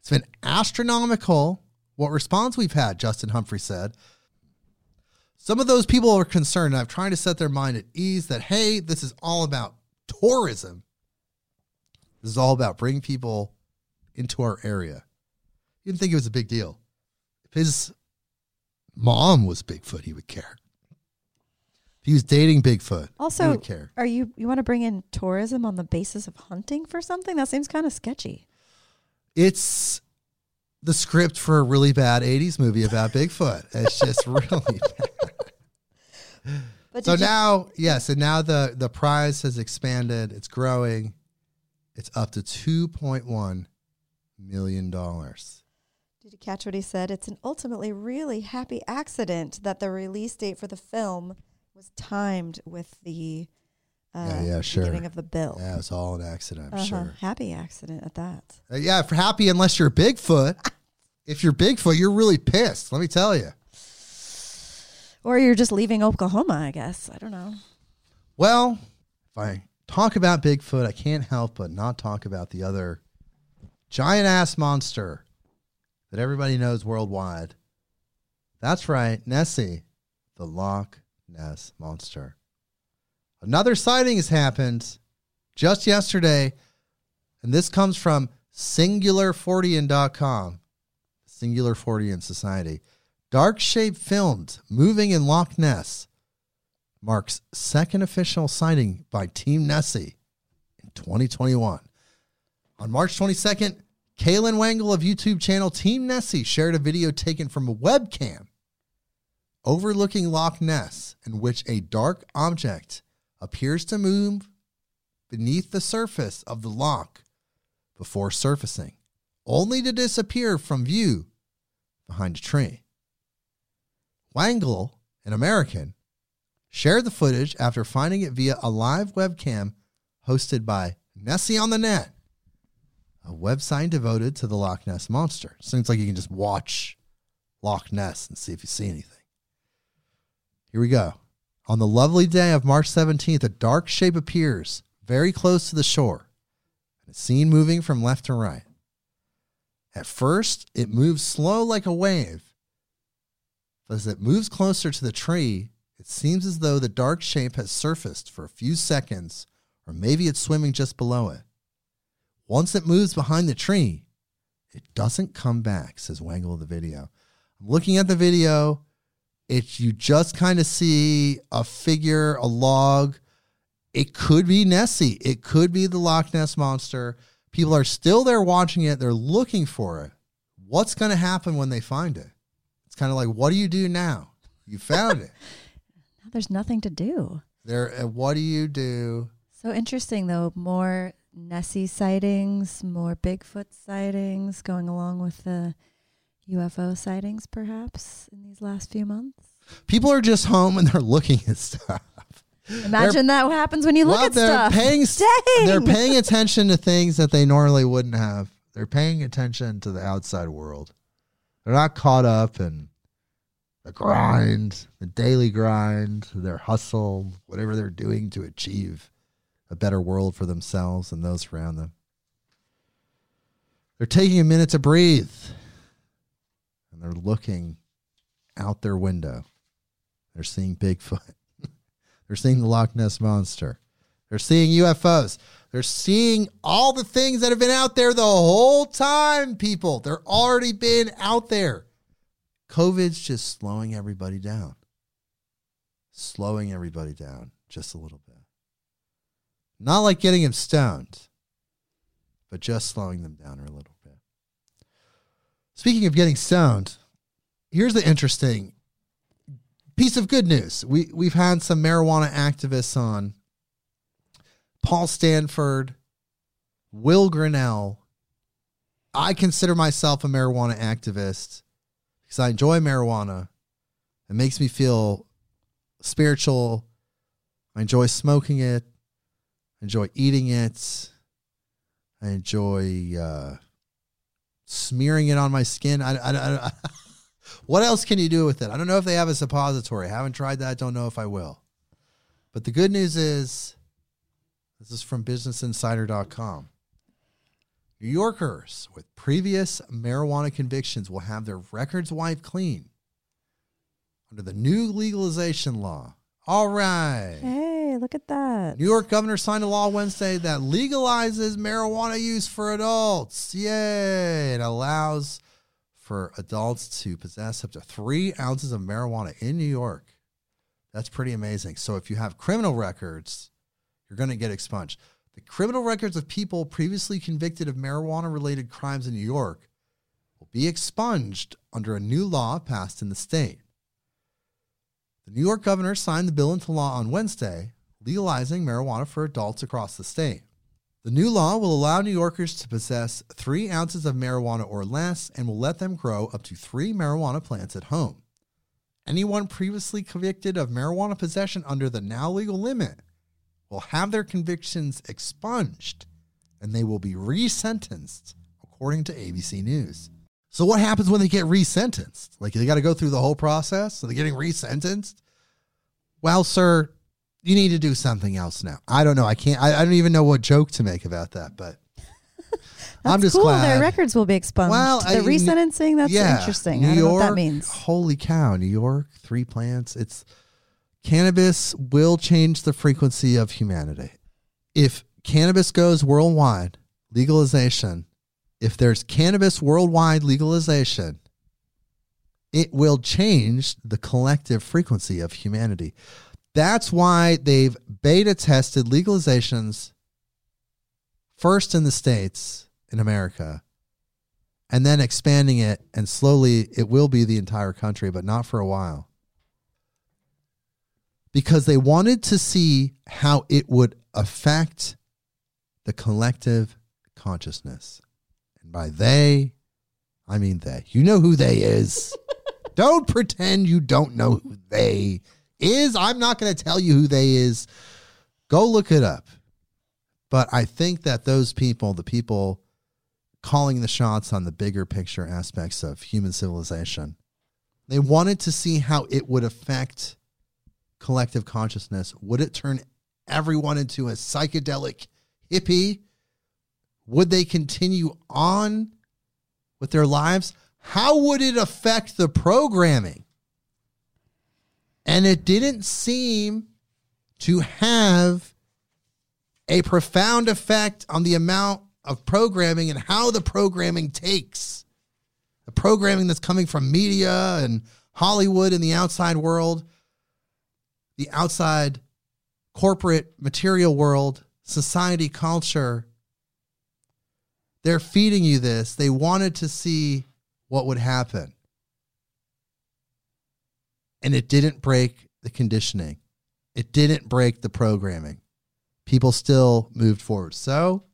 [0.00, 1.62] It's been astronomical
[1.96, 3.94] what response we've had, Justin Humphrey said.
[5.36, 6.72] Some of those people are concerned.
[6.74, 9.74] and I've tried to set their mind at ease that, hey, this is all about
[10.06, 10.82] tourism.
[12.22, 13.52] This is all about bringing people
[14.18, 15.04] into our area.
[15.84, 16.78] He didn't think it was a big deal.
[17.44, 17.92] If his
[18.94, 20.56] mom was Bigfoot, he would care.
[22.00, 23.92] If he was dating Bigfoot, he Also, would care.
[23.96, 27.36] are you you want to bring in tourism on the basis of hunting for something?
[27.36, 28.46] That seems kind of sketchy.
[29.34, 30.00] It's
[30.82, 33.64] the script for a really bad 80s movie about Bigfoot.
[33.74, 34.48] It's just really
[34.98, 36.62] bad.
[36.92, 40.32] But So now, yes, and now the the prize has expanded.
[40.32, 41.14] It's growing.
[41.94, 43.66] It's up to 2.1
[44.38, 45.62] million dollars.
[46.22, 47.10] Did you catch what he said?
[47.10, 51.36] It's an ultimately really happy accident that the release date for the film
[51.74, 53.46] was timed with the
[54.14, 54.82] uh, Yeah, yeah, sure.
[54.84, 55.56] beginning of the bill.
[55.60, 56.84] Yeah, it's all an accident, I'm Uh-huh.
[56.86, 57.14] sure.
[57.20, 58.60] Happy accident at that.
[58.70, 60.70] Uh, yeah, for happy unless you're Bigfoot.
[61.26, 62.90] if you're Bigfoot, you're really pissed.
[62.92, 63.50] Let me tell you.
[65.24, 67.10] Or you're just leaving Oklahoma, I guess.
[67.12, 67.54] I don't know.
[68.36, 68.78] Well,
[69.30, 73.02] if I talk about Bigfoot, I can't help but not talk about the other
[73.88, 75.24] giant ass monster
[76.10, 77.54] that everybody knows worldwide.
[78.60, 79.84] That's right, Nessie,
[80.36, 82.36] the Loch Ness Monster.
[83.40, 84.98] Another sighting has happened
[85.54, 86.52] just yesterday,
[87.42, 90.60] and this comes from singularfortean.com,
[91.26, 92.80] Singular Fortean Society.
[93.30, 96.08] Dark shape filmed moving in Loch Ness
[97.00, 100.16] marks second official sighting by Team Nessie
[100.82, 101.80] in 2021.
[102.80, 103.80] On March 22nd,
[104.20, 108.46] Kaylin Wangle of YouTube channel Team Nessie shared a video taken from a webcam
[109.64, 113.02] overlooking Loch Ness in which a dark object
[113.40, 114.48] appears to move
[115.28, 117.22] beneath the surface of the loch
[117.96, 118.94] before surfacing,
[119.44, 121.26] only to disappear from view
[122.06, 122.82] behind a tree.
[124.34, 125.94] Wangle, an American,
[126.70, 129.74] shared the footage after finding it via a live webcam
[130.28, 132.10] hosted by Nessie on the Net,
[133.28, 135.56] a website devoted to the Loch Ness Monster.
[135.60, 136.96] Seems like you can just watch
[137.62, 139.22] Loch Ness and see if you see anything.
[140.72, 141.14] Here we go.
[141.66, 145.82] On the lovely day of March 17th, a dark shape appears very close to the
[145.82, 146.30] shore
[147.04, 148.62] and is seen moving from left to right.
[149.94, 152.54] At first, it moves slow like a wave.
[153.86, 157.56] But as it moves closer to the tree, it seems as though the dark shape
[157.56, 159.46] has surfaced for a few seconds,
[159.86, 161.40] or maybe it's swimming just below it.
[162.48, 164.04] Once it moves behind the tree,
[164.74, 167.10] it doesn't come back, says Wangle of the video.
[167.60, 168.84] I'm looking at the video.
[169.48, 173.16] It's you just kind of see a figure, a log.
[173.94, 175.18] It could be Nessie.
[175.22, 177.16] It could be the Loch Ness monster.
[177.50, 178.98] People are still there watching it.
[178.98, 180.12] They're looking for it.
[180.66, 182.26] What's going to happen when they find it?
[182.86, 184.32] It's kind of like, what do you do now?
[184.66, 185.30] You found it.
[186.24, 187.40] Now there's nothing to do.
[187.64, 188.02] There.
[188.02, 189.30] uh, What do you do?
[189.62, 190.52] So interesting, though.
[190.54, 191.14] More
[191.46, 195.74] Nessie sightings, more Bigfoot sightings going along with the
[196.50, 199.44] UFO sightings, perhaps, in these last few months.
[199.86, 202.02] People are just home and they're looking at stuff.
[202.84, 204.72] Imagine that happens when you look well, at they're stuff.
[204.72, 205.04] paying.
[205.04, 205.66] Dang!
[205.66, 208.50] They're paying attention to things that they normally wouldn't have.
[208.74, 210.92] They're paying attention to the outside world.
[211.64, 212.88] They're not caught up in
[213.84, 219.10] the grind, the daily grind, their hustle, whatever they're doing to achieve
[219.70, 221.92] a better world for themselves and those around them.
[223.98, 225.30] They're taking a minute to breathe
[226.92, 227.76] and they're looking
[228.56, 229.44] out their window.
[230.34, 231.34] They're seeing Bigfoot.
[232.26, 233.80] they're seeing the Loch Ness Monster.
[234.28, 235.38] They're seeing UFOs.
[235.72, 240.00] They're seeing all the things that have been out there the whole time, people.
[240.00, 241.86] They're already been out there.
[242.68, 244.74] COVID's just slowing everybody down.
[246.12, 248.27] Slowing everybody down just a little bit.
[249.80, 251.28] Not like getting them stoned,
[252.50, 254.18] but just slowing them down a little bit.
[255.74, 256.96] Speaking of getting stoned,
[257.70, 258.72] here's the interesting
[259.96, 260.84] piece of good news.
[260.84, 263.34] We we've had some marijuana activists on.
[264.82, 265.94] Paul Stanford,
[266.92, 267.98] Will Grinnell.
[269.12, 271.62] I consider myself a marijuana activist
[272.24, 273.48] because I enjoy marijuana.
[274.30, 275.26] It makes me feel
[276.00, 276.86] spiritual.
[277.74, 278.84] I enjoy smoking it.
[279.80, 281.10] Enjoy eating it.
[282.20, 283.56] I enjoy uh,
[284.64, 286.02] smearing it on my skin.
[286.02, 286.70] I, I, I,
[287.66, 288.70] what else can you do with it?
[288.70, 290.06] I don't know if they have a suppository.
[290.06, 290.78] I haven't tried that.
[290.78, 291.62] Don't know if I will.
[292.52, 293.76] But the good news is
[294.80, 296.68] this is from businessinsider.com.
[298.00, 302.90] New Yorkers with previous marijuana convictions will have their records wiped clean
[304.30, 306.14] under the new legalization law.
[306.48, 307.36] All right.
[307.42, 308.78] Hey, look at that.
[308.78, 313.54] New York governor signed a law Wednesday that legalizes marijuana use for adults.
[313.54, 314.54] Yay!
[314.54, 315.40] It allows
[315.94, 320.16] for adults to possess up to three ounces of marijuana in New York.
[320.94, 321.76] That's pretty amazing.
[321.76, 323.50] So if you have criminal records,
[324.08, 324.98] you're going to get expunged.
[325.34, 329.68] The criminal records of people previously convicted of marijuana related crimes in New York
[330.40, 333.58] will be expunged under a new law passed in the state.
[335.28, 337.72] The New York governor signed the bill into law on Wednesday,
[338.02, 340.40] legalizing marijuana for adults across the state.
[341.04, 345.30] The new law will allow New Yorkers to possess three ounces of marijuana or less
[345.36, 348.22] and will let them grow up to three marijuana plants at home.
[349.06, 353.00] Anyone previously convicted of marijuana possession under the now legal limit
[353.68, 356.06] will have their convictions expunged
[356.58, 360.08] and they will be resentenced, according to ABC News.
[360.58, 362.30] So, what happens when they get resentenced?
[362.40, 363.94] Like, they got to go through the whole process?
[363.94, 365.14] So, they're getting resentenced?
[366.20, 366.90] Well, sir,
[367.44, 368.78] you need to do something else now.
[368.88, 369.24] I don't know.
[369.24, 371.76] I can't, I, I don't even know what joke to make about that, but
[373.04, 373.44] I'm just cool.
[373.44, 373.68] glad.
[373.70, 374.72] Their records will be expunged.
[374.72, 376.80] Well, the I- resentencing, that's yeah, interesting.
[376.80, 377.70] New I don't York, know what that means.
[377.70, 379.94] Holy cow, New York, three plants.
[379.94, 380.24] It's
[381.04, 384.10] cannabis will change the frequency of humanity.
[384.74, 386.78] If cannabis goes worldwide,
[387.12, 388.06] legalization,
[388.60, 391.20] if there's cannabis worldwide legalization,
[392.52, 395.94] it will change the collective frequency of humanity.
[396.54, 399.92] That's why they've beta tested legalizations
[401.36, 403.62] first in the States, in America,
[404.70, 408.58] and then expanding it, and slowly it will be the entire country, but not for
[408.58, 409.08] a while.
[411.32, 414.96] Because they wanted to see how it would affect
[415.84, 416.76] the collective
[417.14, 418.00] consciousness.
[418.68, 419.54] And by they,
[420.28, 420.84] I mean they.
[420.88, 422.14] You know who they is.
[422.74, 425.22] don't pretend you don't know who they
[425.58, 425.96] is.
[425.96, 427.66] I'm not going to tell you who they is.
[428.48, 429.26] Go look it up.
[430.30, 432.60] But I think that those people, the people
[433.42, 437.16] calling the shots on the bigger picture aspects of human civilization,
[437.88, 440.16] they wanted to see how it would affect
[440.98, 442.14] collective consciousness.
[442.20, 442.80] Would it turn
[443.26, 445.06] everyone into a psychedelic
[445.50, 446.00] hippie?
[447.08, 448.92] Would they continue on
[449.80, 450.52] with their lives?
[450.78, 453.24] How would it affect the programming?
[455.06, 456.68] And it didn't seem
[457.40, 458.54] to have
[459.68, 464.84] a profound effect on the amount of programming and how the programming takes.
[465.64, 467.82] The programming that's coming from media and
[468.12, 469.84] Hollywood and the outside world,
[471.16, 472.00] the outside
[472.74, 476.07] corporate material world, society, culture.
[477.88, 478.96] They're feeding you this.
[478.96, 480.26] They wanted to see
[480.68, 481.54] what would happen.
[484.20, 486.18] And it didn't break the conditioning,
[486.74, 488.42] it didn't break the programming.
[489.06, 490.52] People still moved forward.
[490.52, 491.04] So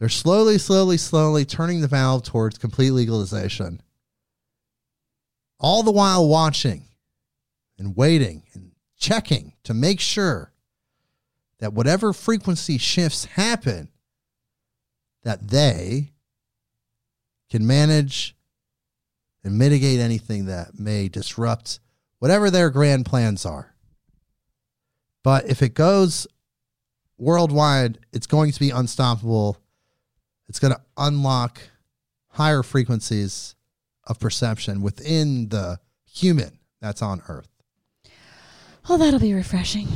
[0.00, 3.80] they're slowly, slowly, slowly turning the valve towards complete legalization.
[5.60, 6.86] All the while watching
[7.78, 10.52] and waiting and checking to make sure
[11.60, 13.91] that whatever frequency shifts happen,
[15.24, 16.12] that they
[17.50, 18.36] can manage
[19.44, 21.80] and mitigate anything that may disrupt
[22.18, 23.74] whatever their grand plans are.
[25.22, 26.26] But if it goes
[27.18, 29.58] worldwide, it's going to be unstoppable.
[30.48, 31.60] It's going to unlock
[32.28, 33.54] higher frequencies
[34.04, 37.48] of perception within the human that's on Earth.
[38.88, 39.86] Oh, that'll be refreshing.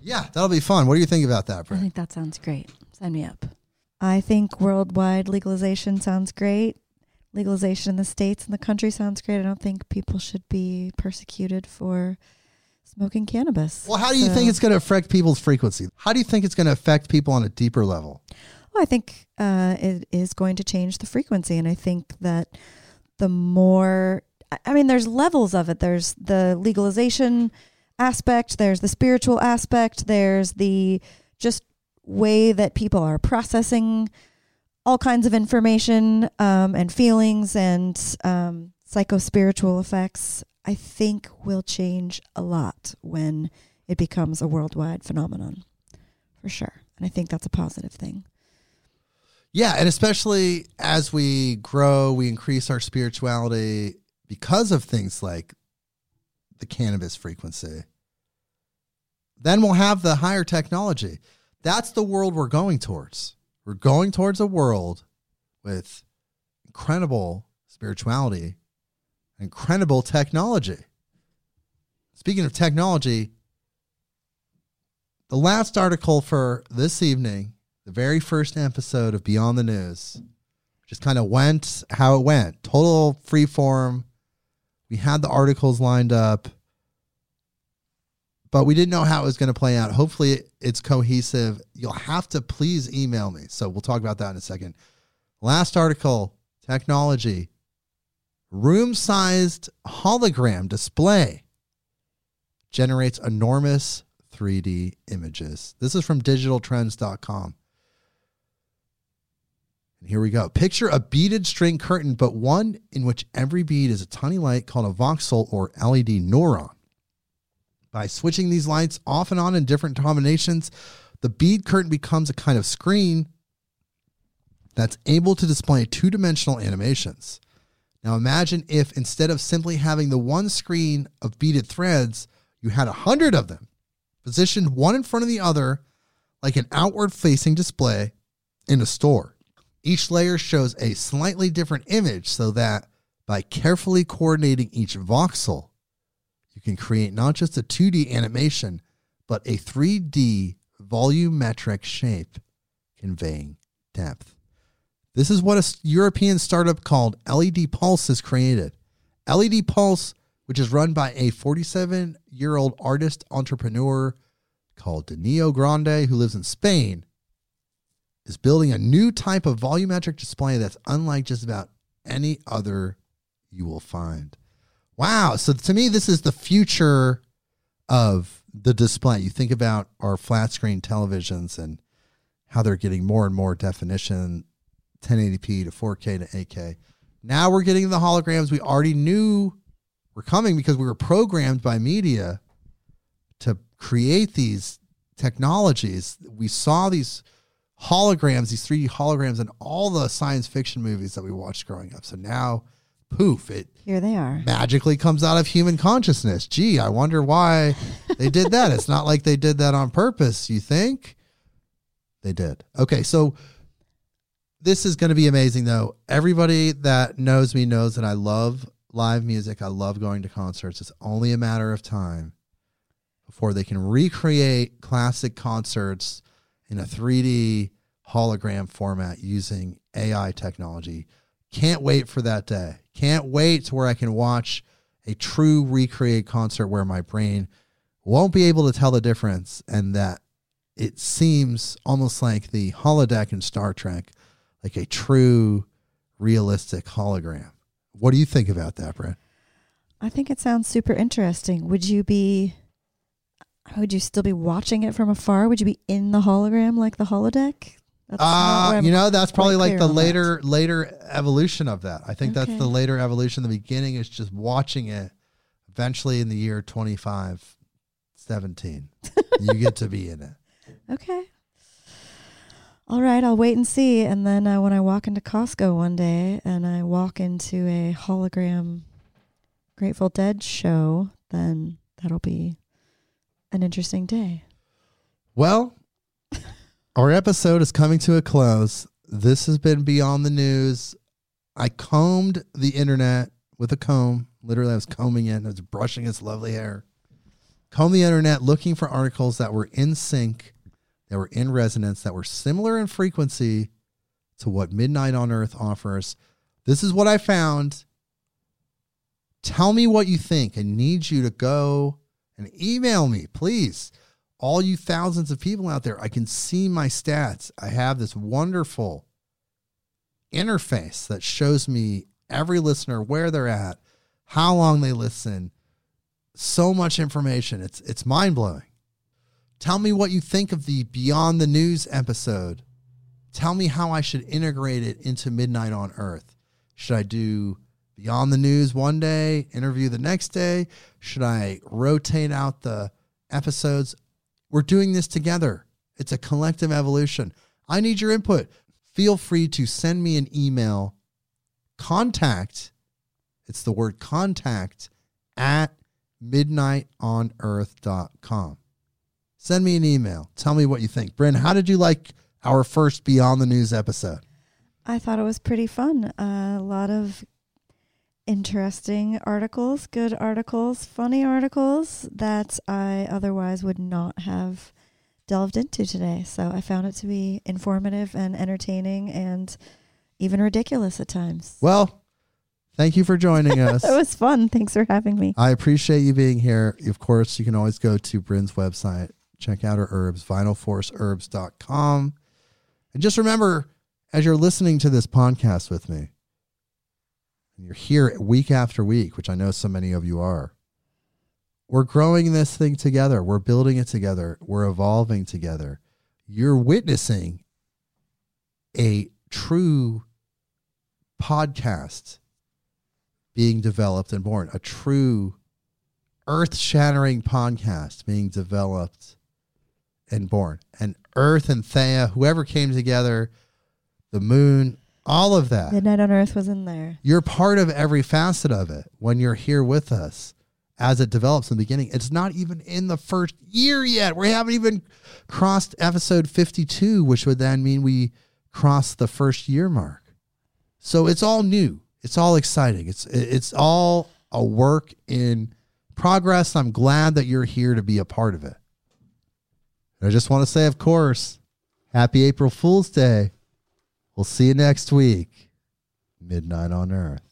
[0.00, 0.86] Yeah, that'll be fun.
[0.86, 1.76] What do you think about that, bro?
[1.76, 2.70] I think that sounds great.
[2.92, 3.44] Sign me up.
[4.02, 6.76] I think worldwide legalization sounds great.
[7.32, 9.38] Legalization in the states and the country sounds great.
[9.38, 12.18] I don't think people should be persecuted for
[12.84, 13.86] smoking cannabis.
[13.88, 15.88] Well, how do you So- think it's going to affect people's frequency?
[15.94, 18.20] How do you think it's going to affect people on a deeper level?
[18.74, 22.48] Well, I think uh, it is going to change the frequency, and I think that
[23.18, 25.78] the more, I- I mean, there's levels of it.
[25.80, 27.52] There's the legalization
[27.98, 28.58] aspect.
[28.58, 30.06] There's the spiritual aspect.
[30.06, 31.00] There's the
[31.38, 31.62] just
[32.04, 34.08] way that people are processing
[34.84, 40.44] all kinds of information um, and feelings and um, psycho spiritual effects.
[40.64, 43.50] I think will change a lot when
[43.88, 45.64] it becomes a worldwide phenomenon,
[46.40, 46.82] for sure.
[46.96, 48.24] And I think that's a positive thing.
[49.52, 53.96] Yeah, and especially as we grow, we increase our spirituality
[54.28, 55.54] because of things like
[56.58, 57.82] the cannabis frequency.
[59.38, 61.18] Then we'll have the higher technology.
[61.62, 63.36] That's the world we're going towards.
[63.64, 65.04] We're going towards a world
[65.62, 66.02] with
[66.66, 68.56] incredible spirituality,
[69.38, 70.78] incredible technology.
[72.14, 73.30] Speaking of technology,
[75.28, 77.54] the last article for this evening,
[77.86, 80.20] the very first episode of Beyond the News,
[80.86, 82.62] just kind of went how it went.
[82.62, 84.04] Total free form.
[84.90, 86.48] We had the articles lined up,
[88.52, 89.90] but we didn't know how it was going to play out.
[89.90, 91.60] Hopefully, it's cohesive.
[91.74, 93.46] You'll have to please email me.
[93.48, 94.74] So we'll talk about that in a second.
[95.40, 97.48] Last article technology,
[98.50, 101.44] room sized hologram display
[102.70, 104.04] generates enormous
[104.36, 105.74] 3D images.
[105.80, 107.54] This is from digitaltrends.com.
[110.00, 110.50] And here we go.
[110.50, 114.66] Picture a beaded string curtain, but one in which every bead is a tiny light
[114.66, 116.70] called a voxel or LED neuron.
[117.92, 120.70] By switching these lights off and on in different combinations,
[121.20, 123.28] the bead curtain becomes a kind of screen
[124.74, 127.40] that's able to display two dimensional animations.
[128.02, 132.26] Now imagine if instead of simply having the one screen of beaded threads,
[132.60, 133.68] you had a hundred of them
[134.24, 135.82] positioned one in front of the other
[136.42, 138.12] like an outward facing display
[138.68, 139.36] in a store.
[139.84, 142.86] Each layer shows a slightly different image so that
[143.26, 145.68] by carefully coordinating each voxel,
[146.54, 148.80] you can create not just a 2D animation,
[149.26, 152.38] but a 3D volumetric shape
[152.98, 153.56] conveying
[153.94, 154.34] depth.
[155.14, 158.76] This is what a European startup called LED Pulse has created.
[159.28, 160.14] LED Pulse,
[160.46, 164.14] which is run by a 47 year old artist entrepreneur
[164.76, 167.04] called Danilo Grande, who lives in Spain,
[168.24, 171.68] is building a new type of volumetric display that's unlike just about
[172.06, 172.96] any other
[173.50, 174.36] you will find.
[174.96, 175.36] Wow.
[175.36, 177.22] So to me, this is the future
[177.88, 179.20] of the display.
[179.20, 181.80] You think about our flat screen televisions and
[182.48, 184.44] how they're getting more and more definition
[185.02, 186.76] 1080p to 4K to 8K.
[187.22, 189.54] Now we're getting the holograms we already knew
[190.14, 192.40] were coming because we were programmed by media
[193.40, 194.78] to create these
[195.16, 196.18] technologies.
[196.28, 197.22] We saw these
[197.80, 202.04] holograms, these 3D holograms in all the science fiction movies that we watched growing up.
[202.04, 202.64] So now,
[203.16, 204.42] poof, it Here they are.
[204.46, 206.46] magically comes out of human consciousness.
[206.46, 207.74] Gee, I wonder why
[208.18, 208.72] they did that.
[208.72, 211.16] it's not like they did that on purpose, you think?
[212.22, 212.64] They did.
[212.78, 213.34] Okay, so
[214.60, 215.96] this is going to be amazing though.
[216.08, 219.62] Everybody that knows me knows that I love live music.
[219.62, 220.80] I love going to concerts.
[220.80, 222.32] It's only a matter of time
[223.26, 226.22] before they can recreate classic concerts
[226.68, 227.70] in a 3D
[228.10, 231.06] hologram format using AI technology.
[231.52, 232.76] Can't wait for that day.
[232.94, 234.64] Can't wait to where I can watch
[235.06, 237.48] a true recreate concert where my brain
[238.04, 240.20] won't be able to tell the difference and that
[240.76, 244.10] it seems almost like the holodeck in Star Trek,
[244.62, 245.66] like a true
[246.18, 247.52] realistic hologram.
[247.92, 249.16] What do you think about that, Brent?
[250.00, 251.68] I think it sounds super interesting.
[251.68, 252.54] Would you be
[253.76, 255.48] would you still be watching it from afar?
[255.48, 257.76] Would you be in the hologram like the holodeck?
[258.08, 259.94] That's Uh, you know, that's probably like the on that.
[259.94, 262.02] later later evolution of that.
[262.06, 263.42] I think that's the later evolution.
[263.42, 265.12] The beginning is just watching it.
[265.70, 267.56] Eventually, in the year twenty five
[268.14, 268.90] seventeen,
[269.40, 270.32] you get to be in it.
[270.90, 271.24] Okay.
[272.88, 274.02] All right, I'll wait and see.
[274.02, 277.94] And then uh, when I walk into Costco one day and I walk into a
[277.98, 278.82] hologram
[279.76, 282.56] Grateful Dead show, then that'll be
[283.50, 284.44] an interesting day.
[285.34, 285.74] Well,
[286.94, 288.86] our episode is coming to a close.
[289.06, 290.94] This has been Beyond the News.
[291.56, 294.28] I combed the internet with a comb.
[294.42, 295.44] Literally, I was combing it.
[295.44, 296.84] I was brushing its lovely hair.
[297.70, 300.52] Combed the internet looking for articles that were in sync,
[301.08, 303.70] that were in resonance, that were similar in frequency
[304.38, 306.16] to what Midnight on Earth offers.
[306.66, 307.84] This is what I found.
[309.42, 310.58] Tell me what you think.
[310.58, 312.00] I need you to go
[312.36, 313.92] and email me, please.
[314.42, 317.52] All you thousands of people out there, I can see my stats.
[317.60, 319.06] I have this wonderful
[320.34, 323.78] interface that shows me every listener where they're at,
[324.24, 325.52] how long they listen.
[326.34, 327.62] So much information.
[327.62, 328.64] It's it's mind-blowing.
[329.60, 332.62] Tell me what you think of the Beyond the News episode.
[333.32, 336.34] Tell me how I should integrate it into Midnight on Earth.
[336.74, 337.58] Should I do
[337.94, 340.66] Beyond the News one day, interview the next day?
[340.98, 342.90] Should I rotate out the
[343.30, 343.94] episodes?
[344.52, 345.66] We're doing this together.
[345.96, 347.32] It's a collective evolution.
[347.68, 348.48] I need your input.
[348.92, 350.94] Feel free to send me an email.
[351.78, 352.72] Contact,
[353.48, 354.90] it's the word contact
[355.36, 355.72] at
[356.22, 358.58] midnightonearth.com.
[359.38, 360.30] Send me an email.
[360.36, 361.16] Tell me what you think.
[361.16, 362.12] Brynn, how did you like
[362.44, 364.20] our first Beyond the News episode?
[364.84, 366.12] I thought it was pretty fun.
[366.18, 367.24] Uh, a lot of
[368.32, 374.72] interesting articles, good articles, funny articles that I otherwise would not have
[375.26, 376.22] delved into today.
[376.26, 379.54] So I found it to be informative and entertaining and
[380.18, 381.58] even ridiculous at times.
[381.60, 382.02] Well,
[382.74, 383.84] thank you for joining us.
[383.84, 384.48] it was fun.
[384.48, 385.34] Thanks for having me.
[385.36, 386.78] I appreciate you being here.
[386.86, 392.14] Of course, you can always go to Brynn's website, check out her herbs, vitalforceherbs.com.
[392.94, 393.68] And just remember,
[394.10, 396.11] as you're listening to this podcast with me,
[397.62, 400.52] and you're here week after week, which I know so many of you are,
[401.68, 403.22] we're growing this thing together.
[403.22, 404.36] We're building it together.
[404.40, 405.78] We're evolving together.
[406.26, 407.44] You're witnessing
[408.76, 410.02] a true
[411.22, 412.18] podcast
[413.36, 415.36] being developed and born, a true
[416.26, 419.14] earth shattering podcast being developed
[420.10, 420.58] and born.
[420.80, 423.30] And Earth and Theia, whoever came together,
[424.10, 425.72] the moon, all of that.
[425.72, 426.98] Midnight on Earth was in there.
[427.02, 430.34] You're part of every facet of it when you're here with us
[430.78, 431.90] as it develops in the beginning.
[431.92, 434.16] It's not even in the first year yet.
[434.16, 434.82] We haven't even
[435.28, 438.12] crossed episode 52, which would then mean we
[438.52, 440.02] crossed the first year mark.
[440.78, 441.80] So it's all new.
[442.02, 442.88] It's all exciting.
[442.88, 445.54] It's it's all a work in
[445.94, 446.56] progress.
[446.56, 448.54] I'm glad that you're here to be a part of it.
[450.02, 451.38] I just want to say, of course,
[451.92, 453.30] happy April Fool's Day.
[454.16, 455.50] We'll see you next week.
[456.20, 457.31] Midnight on Earth.